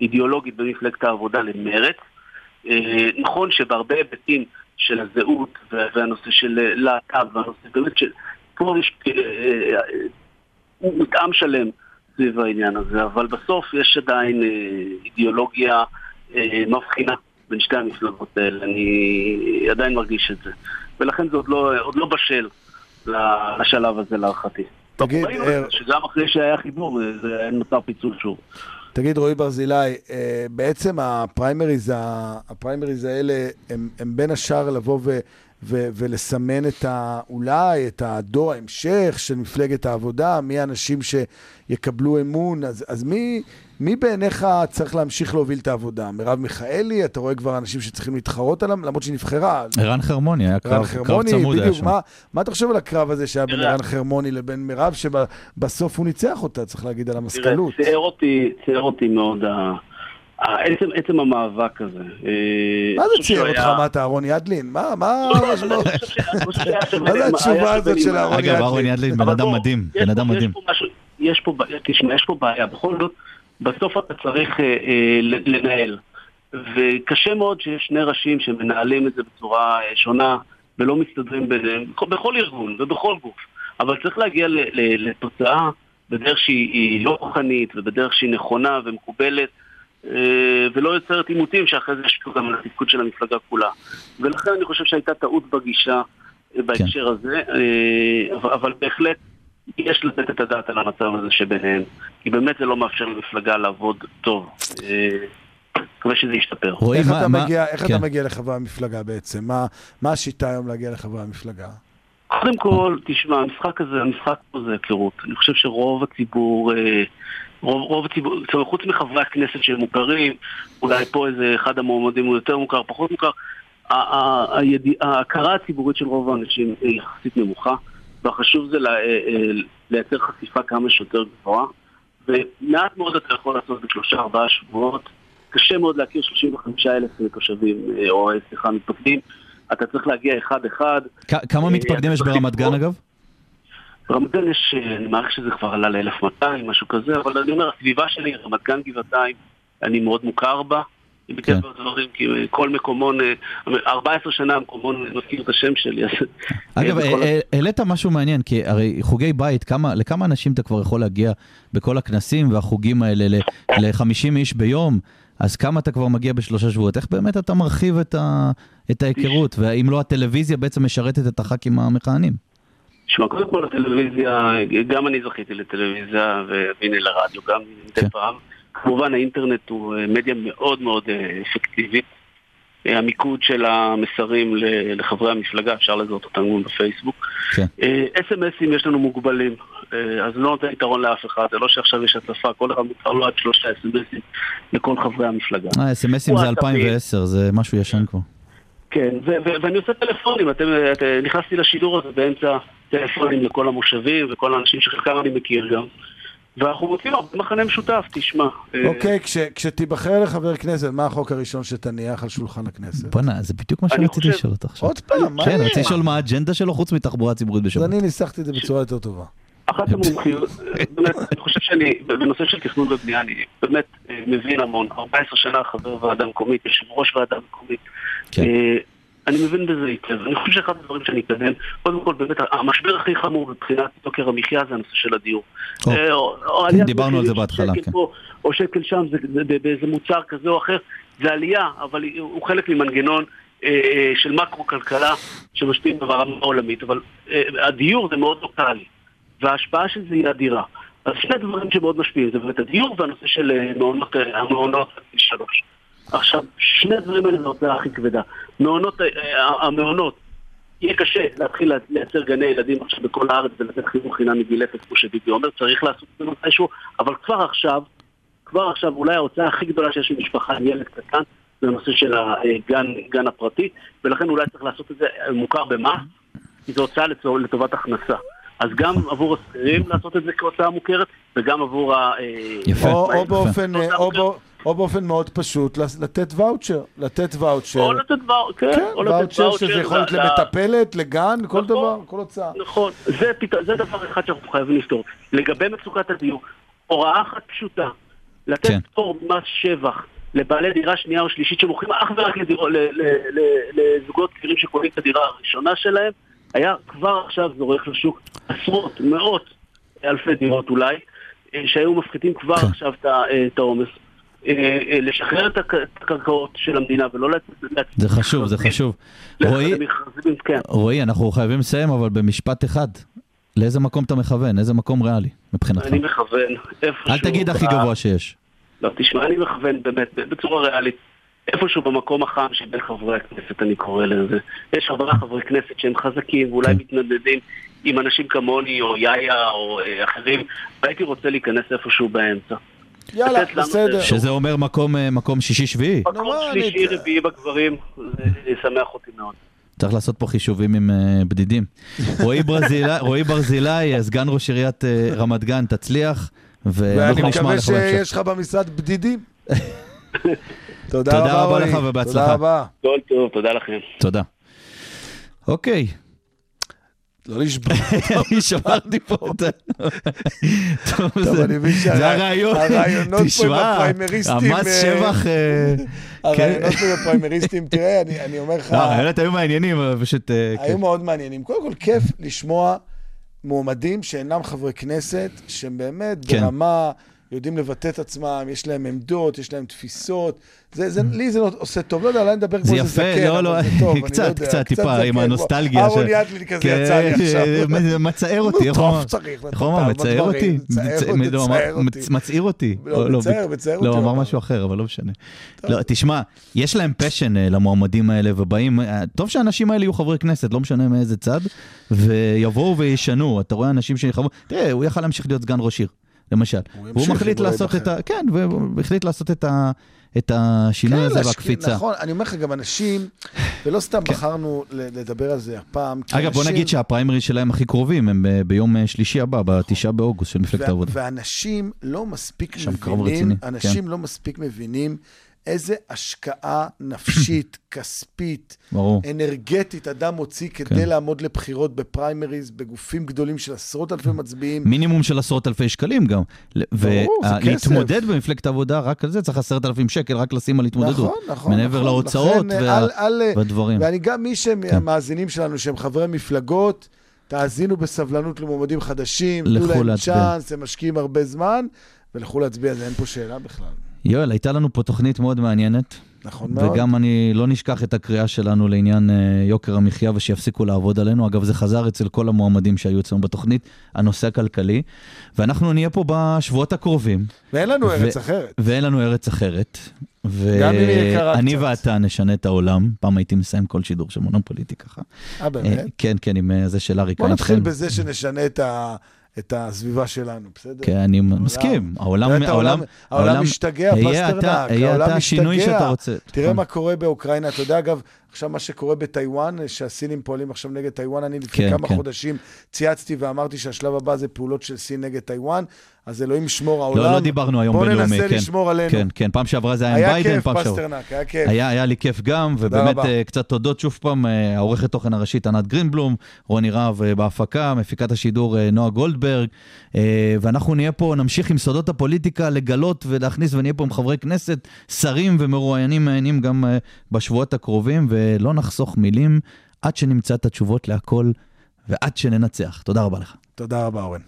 [0.00, 1.96] אידיאולוגית במפלגת העבודה למרץ.
[2.68, 4.44] אה, נכון שבהרבה היבטים
[4.76, 8.10] של הזהות וה- והנושא של אה, להט"ב והנושא באמת של...
[8.56, 9.20] פה יש אה, אה,
[9.74, 9.80] אה,
[10.82, 11.70] מתאם שלם
[12.14, 14.48] סביב העניין הזה, אבל בסוף יש עדיין אה,
[15.04, 15.84] אידיאולוגיה
[16.34, 17.14] אה, מבחינה
[17.48, 20.50] בין שתי המפלגות האלה, אני עדיין מרגיש את זה.
[21.00, 22.48] ולכן זה עוד לא, עוד לא בשל
[23.60, 24.62] לשלב הזה להערכתי.
[24.96, 28.38] תגיד, אה, שגם אחרי שהיה חיבור, זה נוצר פיצול שוב.
[28.92, 29.94] תגיד, רועי ברזילי,
[30.50, 31.92] בעצם הפריימריז,
[32.50, 34.98] הפריימריז האלה הם, הם בין השאר לבוא
[35.64, 42.64] ו, ולסמן את ה, אולי את הדור ההמשך של מפלגת העבודה, מי האנשים שיקבלו אמון,
[42.64, 43.42] אז, אז מי,
[43.80, 46.10] מי בעיניך צריך להמשיך להוביל את העבודה?
[46.12, 49.66] מרב מיכאלי, אתה רואה כבר אנשים שצריכים להתחרות עליו, למרות שהיא נבחרה.
[49.78, 51.84] ערן חרמוני, היה קרב קרב חרמוני, צמוד היה בדיוק, שם.
[51.84, 52.00] מה,
[52.32, 53.72] מה אתה חושב על הקרב הזה שהיה בין תראה.
[53.72, 57.72] רן חרמוני לבין מרב, שבסוף הוא ניצח אותה, צריך להגיד, על תראה, המסקנות.
[57.82, 59.91] ציער אותי, ציער אותי מאוד ה-
[60.42, 61.98] עצם, עצם המאבק הזה.
[62.26, 63.60] אה, מה זה צייר אותך?
[63.78, 64.66] מה אתה אהרון ידלין?
[64.72, 65.82] מה, מה, לא, לא, מה,
[67.04, 68.62] מה זה התשובה הזאת של אהרון אגב, ידלין?
[68.62, 70.50] אהרון ידלין, בן אדם מדהים, יש בן אדם מדהים.
[70.50, 70.86] יש פה משהו,
[71.20, 73.12] יש פה, בעיה, תשמע, יש פה בעיה, בכל זאת,
[73.60, 75.98] בסוף אתה צריך אה, אה, לנהל.
[76.76, 80.36] וקשה מאוד שיש שני ראשים שמנהלים את זה בצורה אה, שונה
[80.78, 83.36] ולא מסתדרים ביניהם, בכל- ארגון ובכל גוף.
[83.80, 84.46] אבל צריך להגיע
[84.98, 85.68] לתוצאה
[86.10, 89.48] בדרך שהיא היא לא כוחנית ובדרך שהיא נכונה ומקובלת.
[90.06, 90.10] אה,
[90.74, 93.68] ולא יוצרת עימותים שאחרי זה ישפיעו גם על התפקוד של המפלגה כולה.
[94.20, 96.02] ולכן אני חושב שהייתה טעות בגישה
[96.56, 99.16] אה, בהקשר הזה, אה, אבל- בהחלט
[99.78, 101.82] יש לתת את הדעת על המצב הזה שביניהם,
[102.22, 104.48] כי באמת זה לא מאפשר למפלגה לעבוד טוב.
[105.98, 106.70] מקווה שזה ישתפר.
[106.72, 107.94] רועי, איך מה- אתה מה- מגיע, איך כן.
[107.94, 109.44] אתה מגיע לחברי המפלגה בעצם?
[109.44, 109.66] מה,
[110.02, 111.68] מה השיטה היום להגיע לחברי המפלגה?
[112.40, 115.12] קודם כל, תשמע, המשחק הזה, המשחק פה זה היכרות.
[115.24, 117.02] אני חושב שרוב הציבור, אה,
[117.60, 120.32] רוב, רוב הציבור, זאת אומרת, חוץ מחברי הכנסת שהם מוכרים,
[120.82, 123.30] אולי פה איזה אחד המועמדים הוא יותר מוכר, פחות מוכר,
[125.00, 127.74] ההכרה הציבורית של רוב האנשים היא יחסית נמוכה,
[128.24, 129.50] והחשוב זה אה, אה,
[129.90, 131.64] לייצר חשיפה כמה שיותר גבוהה,
[132.28, 135.08] ומעט מאוד אתה יכול לעשות בשלושה ארבעה שבועות.
[135.50, 137.76] קשה מאוד להכיר 35 אלף תושבים,
[138.10, 139.20] או סליחה, מתפקדים.
[139.72, 141.00] אתה צריך להגיע אחד-אחד.
[141.48, 142.94] כמה אה, מתפקדים יש ברמת גן אגב?
[144.08, 147.70] ברמת גן יש, אה, אני מעריך שזה כבר עלה ל-1200, משהו כזה, אבל אני אומר,
[147.76, 149.36] הסביבה שלי, רמת גן גבעתיים,
[149.82, 150.82] אני מאוד מוכר בה.
[151.28, 151.56] כן.
[151.56, 153.32] מטבע הדברים, כי אה, כל מקומון, אה,
[153.86, 156.02] 14 שנה המקומון מזכיר את השם שלי.
[156.74, 156.98] אגב,
[157.52, 161.32] העלית משהו מעניין, כי הרי חוגי בית, כמה, לכמה אנשים אתה כבר יכול להגיע
[161.72, 163.28] בכל הכנסים והחוגים האלה
[163.78, 164.98] ל-50 איש ביום,
[165.38, 166.96] אז כמה אתה כבר מגיע בשלושה שבועות?
[166.96, 168.50] איך באמת אתה מרחיב את, ה,
[168.90, 169.58] את ההיכרות?
[169.58, 172.32] והאם לא הטלוויזיה בעצם משרתת את הח"כים המכהנים?
[173.06, 174.52] תשמע, קודם כל הטלוויזיה,
[174.86, 177.60] גם אני זכיתי לטלוויזיה והנה לרדיו, גם
[177.94, 178.02] כן.
[178.02, 178.34] מדי פעם.
[178.74, 182.04] כמובן האינטרנט הוא אה, מדיה מאוד מאוד אה, אפקטיבית.
[182.86, 184.56] אה, המיקוד של המסרים
[184.96, 187.26] לחברי המפלגה, אפשר לזהות אותם גם בפייסבוק.
[187.56, 187.66] כן.
[188.20, 189.56] אס.אם.אסים יש לנו מוגבלים,
[190.26, 193.26] אז לא נותן יתרון לאף אחד, זה לא שעכשיו יש הצפה, כל אחד מותר לו
[193.26, 194.20] עד שלושה אס.אם.אסים
[194.72, 195.68] לכל חברי המפלגה.
[195.78, 196.68] אה, אס.אם.אסים זה וואטסאפים.
[196.76, 198.18] 2010, זה משהו ישן כבר.
[198.90, 199.10] כן,
[199.62, 202.58] ואני עושה טלפונים, אתם, את, נכנסתי לשידור הזה באמצע
[202.90, 205.82] טלפונים לכל המושבים וכל האנשים שחלקם אני מכיר גם.
[206.56, 208.44] ואנחנו מוצאים הרבה מכנה משותף, תשמע.
[208.74, 213.06] אה, אוקיי, כש- כשתיבחר לחבר כנסת, מה החוק הראשון שתניח על שולחן הכנסת?
[213.14, 214.88] בוא'נה, זה בדיוק מה שרציתי לשאול אותך עכשיו.
[214.88, 215.60] עוד פעם, מה כן?
[215.60, 217.84] רציתי לשאול מה האג'נדה שלו חוץ מתחבורה ציבורית אז בשבת.
[217.84, 219.24] אני ניסחתי את זה בצורה יותר טובה.
[219.72, 220.50] אחת המומחיות,
[220.90, 224.88] באמת, אני חושב שאני, בנושא של תכנון ובנייה, אני באמת אה, מבין המון.
[224.98, 227.80] 14 שנה חבר ועדה מקומית, יושב ראש ועדה מקומית.
[228.32, 228.42] כן.
[228.42, 228.76] אה,
[229.26, 230.22] אני מבין בזה היטב.
[230.26, 231.52] אני חושב שאחד הדברים שאני אקדם,
[231.82, 235.42] קודם כל, באמת, המשבר הכי חמור מבחינת יוקר המחיה זה הנושא של הדיור.
[235.88, 237.90] אה, דיברנו על זה בהתחלה, כן.
[238.44, 240.76] או שקל שם, זה, זה, זה באיזה מוצר כזה או אחר,
[241.22, 243.24] זה עלייה, אבל הוא חלק ממנגנון
[244.14, 245.14] של מקרו-כלכלה
[245.54, 247.00] שמשפיעים ברמה העולמית, אבל
[247.62, 248.84] הדיור זה מאוד לוקאלי,
[249.42, 250.62] וההשפעה של זה היא אדירה.
[251.04, 255.62] אז שני דברים שמאוד משפיעים, זה באמת הדיור והנושא של אה, אה, המעונות שלוש.
[256.12, 258.22] עכשיו, שני הדברים האלה זה ההוצאה הכי כבדה.
[258.60, 260.14] מעונות, אה, המעונות,
[260.80, 264.96] יהיה קשה להתחיל לייצר גני ילדים עכשיו בכל הארץ ולתת חינוך חינם מגיל אפס, כמו
[264.96, 266.68] שביבי אומר, צריך לעשות את זה מתישהו,
[267.00, 267.82] אבל כבר עכשיו,
[268.44, 271.22] כבר עכשיו, אולי ההוצאה הכי גדולה שיש למשפחה עם ילד קטן,
[271.60, 273.68] זה הנושא של הגן גן הפרטי,
[274.04, 276.00] ולכן אולי צריך לעשות את זה מוכר במס,
[276.66, 278.16] כי זו הוצאה לטובת הכנסה.
[278.62, 281.06] אז גם עבור השכירים לעשות את זה כהוצאה מוכרת,
[281.36, 282.12] וגם עבור ה...
[282.18, 282.24] אה,
[282.66, 282.92] יפה.
[282.92, 283.24] או- או.
[283.24, 283.94] באופן, יפה.
[283.96, 286.82] או בא- או באופן מאוד פשוט, לתת ואוצ'ר.
[286.98, 287.80] לתת ואוצ'ר.
[287.80, 291.38] או לתת ואוצ'ר, כן, כן, או לתת ואוצ'ר ואוצ'ר שזה יכול להיות ל- למטפלת, לגן,
[291.48, 291.66] כל נכון.
[291.66, 292.50] דבר, כל הוצאה.
[292.60, 293.54] נכון, זה, פת...
[293.66, 295.04] זה דבר אחד שאנחנו חייבים לפתור.
[295.32, 296.42] לגבי מצוקת הדיור,
[296.86, 297.88] הוראה אחת פשוטה,
[298.46, 298.80] לתת כן.
[298.80, 300.04] פטור מס שבח
[300.34, 302.76] לבעלי דירה שנייה או שלישית שמוכרים אך ורק לדירו, ל...
[302.76, 303.02] ל...
[303.32, 303.40] ל...
[303.74, 306.12] לזוגות צעירים שקונים את הדירה הראשונה שלהם,
[306.54, 309.44] היה כבר עכשיו זורק לשוק עשרות, מאות
[310.04, 310.94] אלפי דירות אולי,
[311.54, 312.66] אה, שהיו מפחיתים כבר כן.
[312.66, 313.22] עכשיו את אה,
[313.58, 313.88] העומס.
[314.46, 317.86] אה, לשחרר את הק- את הקרקעות של המדינה ולא לצאת...
[317.96, 318.96] זה חשוב, זה חשוב.
[319.44, 319.72] רועי,
[320.44, 320.60] כן.
[320.68, 322.88] רועי, אנחנו חייבים לסיים, אבל במשפט אחד.
[323.56, 324.58] לאיזה מקום אתה מכוון?
[324.58, 325.86] איזה מקום ריאלי מבחינתך?
[325.86, 326.40] אני מכוון
[326.82, 327.10] איפשהו...
[327.10, 328.36] אל תגיד הכי גבוה שיש.
[328.82, 330.96] לא, תשמע, אני מכוון באמת, בצורה ריאלית,
[331.48, 334.38] איפשהו במקום החם שבין חברי הכנסת, אני קורא לזה.
[334.76, 336.74] יש ארבעה חברי כנסת שהם חזקים ואולי כן.
[336.80, 337.38] מתנדדים
[337.84, 340.40] עם אנשים כמוני או יאיה או אה, אחרים,
[340.82, 342.54] והייתי רוצה להיכנס איפשהו באמצע.
[343.14, 344.00] יאללה, בסדר.
[344.00, 346.00] שזה אומר מקום, אה, מקום שישי-שביעי.
[346.00, 348.02] מקום מה, שלישי, אני- רביעי בגברים, זה
[348.50, 349.34] ישמח אותי מאוד.
[349.78, 350.96] צריך לעשות פה חישובים עם אה,
[351.28, 351.64] בדידים.
[352.24, 356.30] רועי ברזילי- ברזילי, אה, סגן ראש עיריית אה, רמת גן, תצליח,
[356.66, 357.98] ואני ואנחנו נשמע מקווה לך בהמשך.
[357.98, 359.18] שיש לך במשרד בדידים.
[360.92, 361.70] תודה תודה רבה, רבה רועי.
[361.70, 362.12] לך ובהצלחה.
[362.20, 362.64] תודה רבה.
[362.82, 363.72] כל טוב, תודה לכם.
[364.00, 364.22] תודה.
[365.48, 365.86] אוקיי,
[367.28, 367.76] לא לשבור.
[368.32, 369.48] אני שמרתי פה את ה...
[370.96, 372.56] טוב, זה- אני מבין הרעיון.
[372.56, 375.26] הרעיונות פה עם תשמע, הפריימריסטים, המס אה, שבח...
[375.26, 375.74] אה,
[376.24, 376.76] הרעיונות כן.
[376.76, 380.30] פה בפריימריסטים, תראה, אני אני אומר לך, לא, הרעיונות היו מעניינים, אבל פשוט...
[380.30, 380.78] אה, היו.
[380.78, 381.44] מאוד מעניינים.
[381.44, 382.76] קודם כל, כיף לשמוע
[383.44, 386.40] מועמדים שאינם חברי כנסת, שהם באמת כן.
[386.40, 386.90] ברמה,
[387.36, 390.38] יודעים לבטא את עצמם, יש להם עמדות, יש להם תפיסות.
[390.74, 393.12] זה, זה, לי זה לא עושה טוב, לא יודע, אולי נדבר כמו זה איזה יפה,
[393.14, 395.18] זקן, לא, אבל לא, זה טוב, אני לא קצת, יודע, קצת, טיפה, עם.
[395.18, 395.80] הנוסטלגיה.
[395.80, 397.46] אהרון ידלין כזה כן, יצא לי עכשיו.
[397.82, 398.86] זה מצער אותי, איך הוא
[399.68, 399.88] אמר?
[399.88, 400.58] מצער אותי?
[400.68, 401.78] מצער מצ- אותי, לא, מצער
[402.10, 402.76] מצעיר אותי.
[402.86, 404.14] לא, מצער, מצער אותי, לא, אמר אמר.
[404.14, 405.12] משהו אחר, אבל לא משנה.
[405.68, 406.20] לא, תשמע,
[406.54, 410.60] יש להם פשן אה, למועמדים האלה, ובאים, אה, טוב שהאנשים האלה יהיו חברי כנסת, לא
[410.60, 411.40] משנה מאיזה צד,
[411.90, 413.40] ויבואו וישנו.
[413.40, 415.88] אתה רואה אנשים שיחברו, תראה, הוא יכל להמשיך להיות סגן ראש עיר,
[416.32, 416.60] למשל.
[416.76, 418.02] הוא והוא מחליט לעשות את ה...
[418.06, 419.70] כן, והוא החליט לעשות את ה...
[420.18, 421.74] את השינוי כן, הזה להשקיע- והקפיצה.
[421.74, 423.06] נכון, אני אומר לך, גם אנשים,
[423.66, 426.02] ולא סתם בחרנו ל- לדבר על זה הפעם.
[426.06, 426.16] כן.
[426.18, 429.92] אגב, בוא אנשים- נגיד שהפריימריז שלהם הכי קרובים הם ב- ביום אה, שלישי הבא, בתשעה
[429.92, 430.90] באוגוסט של מפלגת העבודה.
[430.94, 432.56] ואנשים לא מספיק
[432.86, 433.46] מבינים, כן.
[433.48, 434.96] אנשים לא מספיק מבינים
[435.46, 439.02] איזה השקעה נפשית, כספית, ברור.
[439.10, 440.88] אנרגטית אדם מוציא כדי כן.
[440.88, 444.62] לעמוד לבחירות בפריימריז, בגופים גדולים של עשרות אלפי מצביעים.
[444.66, 446.22] מינימום של עשרות אלפי שקלים גם.
[446.72, 447.46] ברור, זה כסף.
[447.46, 450.96] ולהתמודד במפלגת העבודה, רק על זה צריך עשרת אלפים שקל, רק לשים על התמודדות.
[450.96, 451.52] נכון, נכון.
[451.56, 451.84] מעבר נכון.
[451.84, 453.80] להוצאות לכן, וה- אל- אל- והדברים.
[453.80, 456.88] ואני גם, מי שמהמאזינים שלנו, שהם חברי מפלגות,
[457.28, 459.96] תאזינו בסבלנות למועמדים חדשים, תנו להם.
[459.96, 461.66] צ'אנס, הם משקיעים הרבה זמן,
[462.14, 463.66] ולכו להצביע, זה אין פה שאלה בכלל.
[464.04, 465.94] יואל, הייתה לנו פה תוכנית מאוד מעניינת,
[466.24, 466.70] נכון מאוד.
[466.72, 469.14] וגם אני לא נשכח את הקריאה שלנו לעניין אה,
[469.48, 471.26] יוקר המחיה ושיפסיקו לעבוד עלינו.
[471.28, 474.82] אגב, זה חזר אצל כל המועמדים שהיו אצלנו בתוכנית, הנושא הכלכלי.
[475.38, 478.54] ואנחנו נהיה פה בשבועות הקרובים, ואין לנו ו- ארץ אחרת.
[478.58, 479.78] ואין לנו ארץ אחרת.
[480.24, 481.56] ואני.
[481.56, 482.90] ואתה נשנה את העולם.
[483.00, 485.02] פעם הייתי מסיים כל שידור של מונופוליטי ככה.
[485.40, 485.78] אה, באמת?
[485.78, 487.60] אה, כן, כן, עם אה, זה של אריק בוא נתחיל.
[487.60, 488.96] בזה שנשנה את ה-
[489.38, 490.84] את הסביבה שלנו, בסדר?
[490.84, 491.94] כן, אני מסכים.
[491.98, 492.80] העולם, העולם-
[493.10, 495.42] העולם משתגע, פסטרנק, העולם משתגע.
[496.32, 496.56] תראה נכון.
[496.56, 497.48] מה קורה באוקראינה.
[497.48, 501.76] אתה יודע, אגב, עכשיו מה שקורה בטיוואן, שהסינים פועלים עכשיו נגד טיוואן, אני לפני כן,
[501.76, 501.96] כמה כן.
[501.96, 502.36] חודשים
[502.72, 505.64] צייצתי ואמרתי שהשלב הבא זה פעולות של סין נגד טיוואן,
[506.06, 507.02] אז אלוהים ישמור העולם.
[507.02, 508.34] לא, לא דיברנו היום בוא בינלאומי, ננסה כן.
[508.34, 508.90] לשמור עלינו.
[508.90, 510.72] כן, כן, פעם שעברה זה היה עם היה ביידן, כיף, פעם שעברה.
[510.72, 511.48] פסטרנק, היה כיף.
[511.48, 512.98] היה, היה לי כיף גם, ובאמת.
[512.98, 517.74] אה, קצת תודות שוב פעם, אה, העורכת תוכן הראשית ענת גרינבלום, רוני רהב אה, בהפקה,
[517.74, 519.48] מפיקת השידור נועה גולדברג,
[520.40, 525.36] ואנחנו נהיה פה, נמשיך עם סודות הפוליטיקה, לגלות ולהכניס, ונהיה פה עם חברי כנסת, שרים
[525.40, 526.64] ומרואיינים מעניינים גם
[527.12, 529.40] בשבועות הקרובים, ולא נחסוך מילים
[529.82, 531.32] עד שנמצא את התשובות להכל
[531.88, 532.82] ועד שננצח.
[532.82, 533.34] תודה רבה לך.
[533.54, 534.20] תודה רבה, אורן.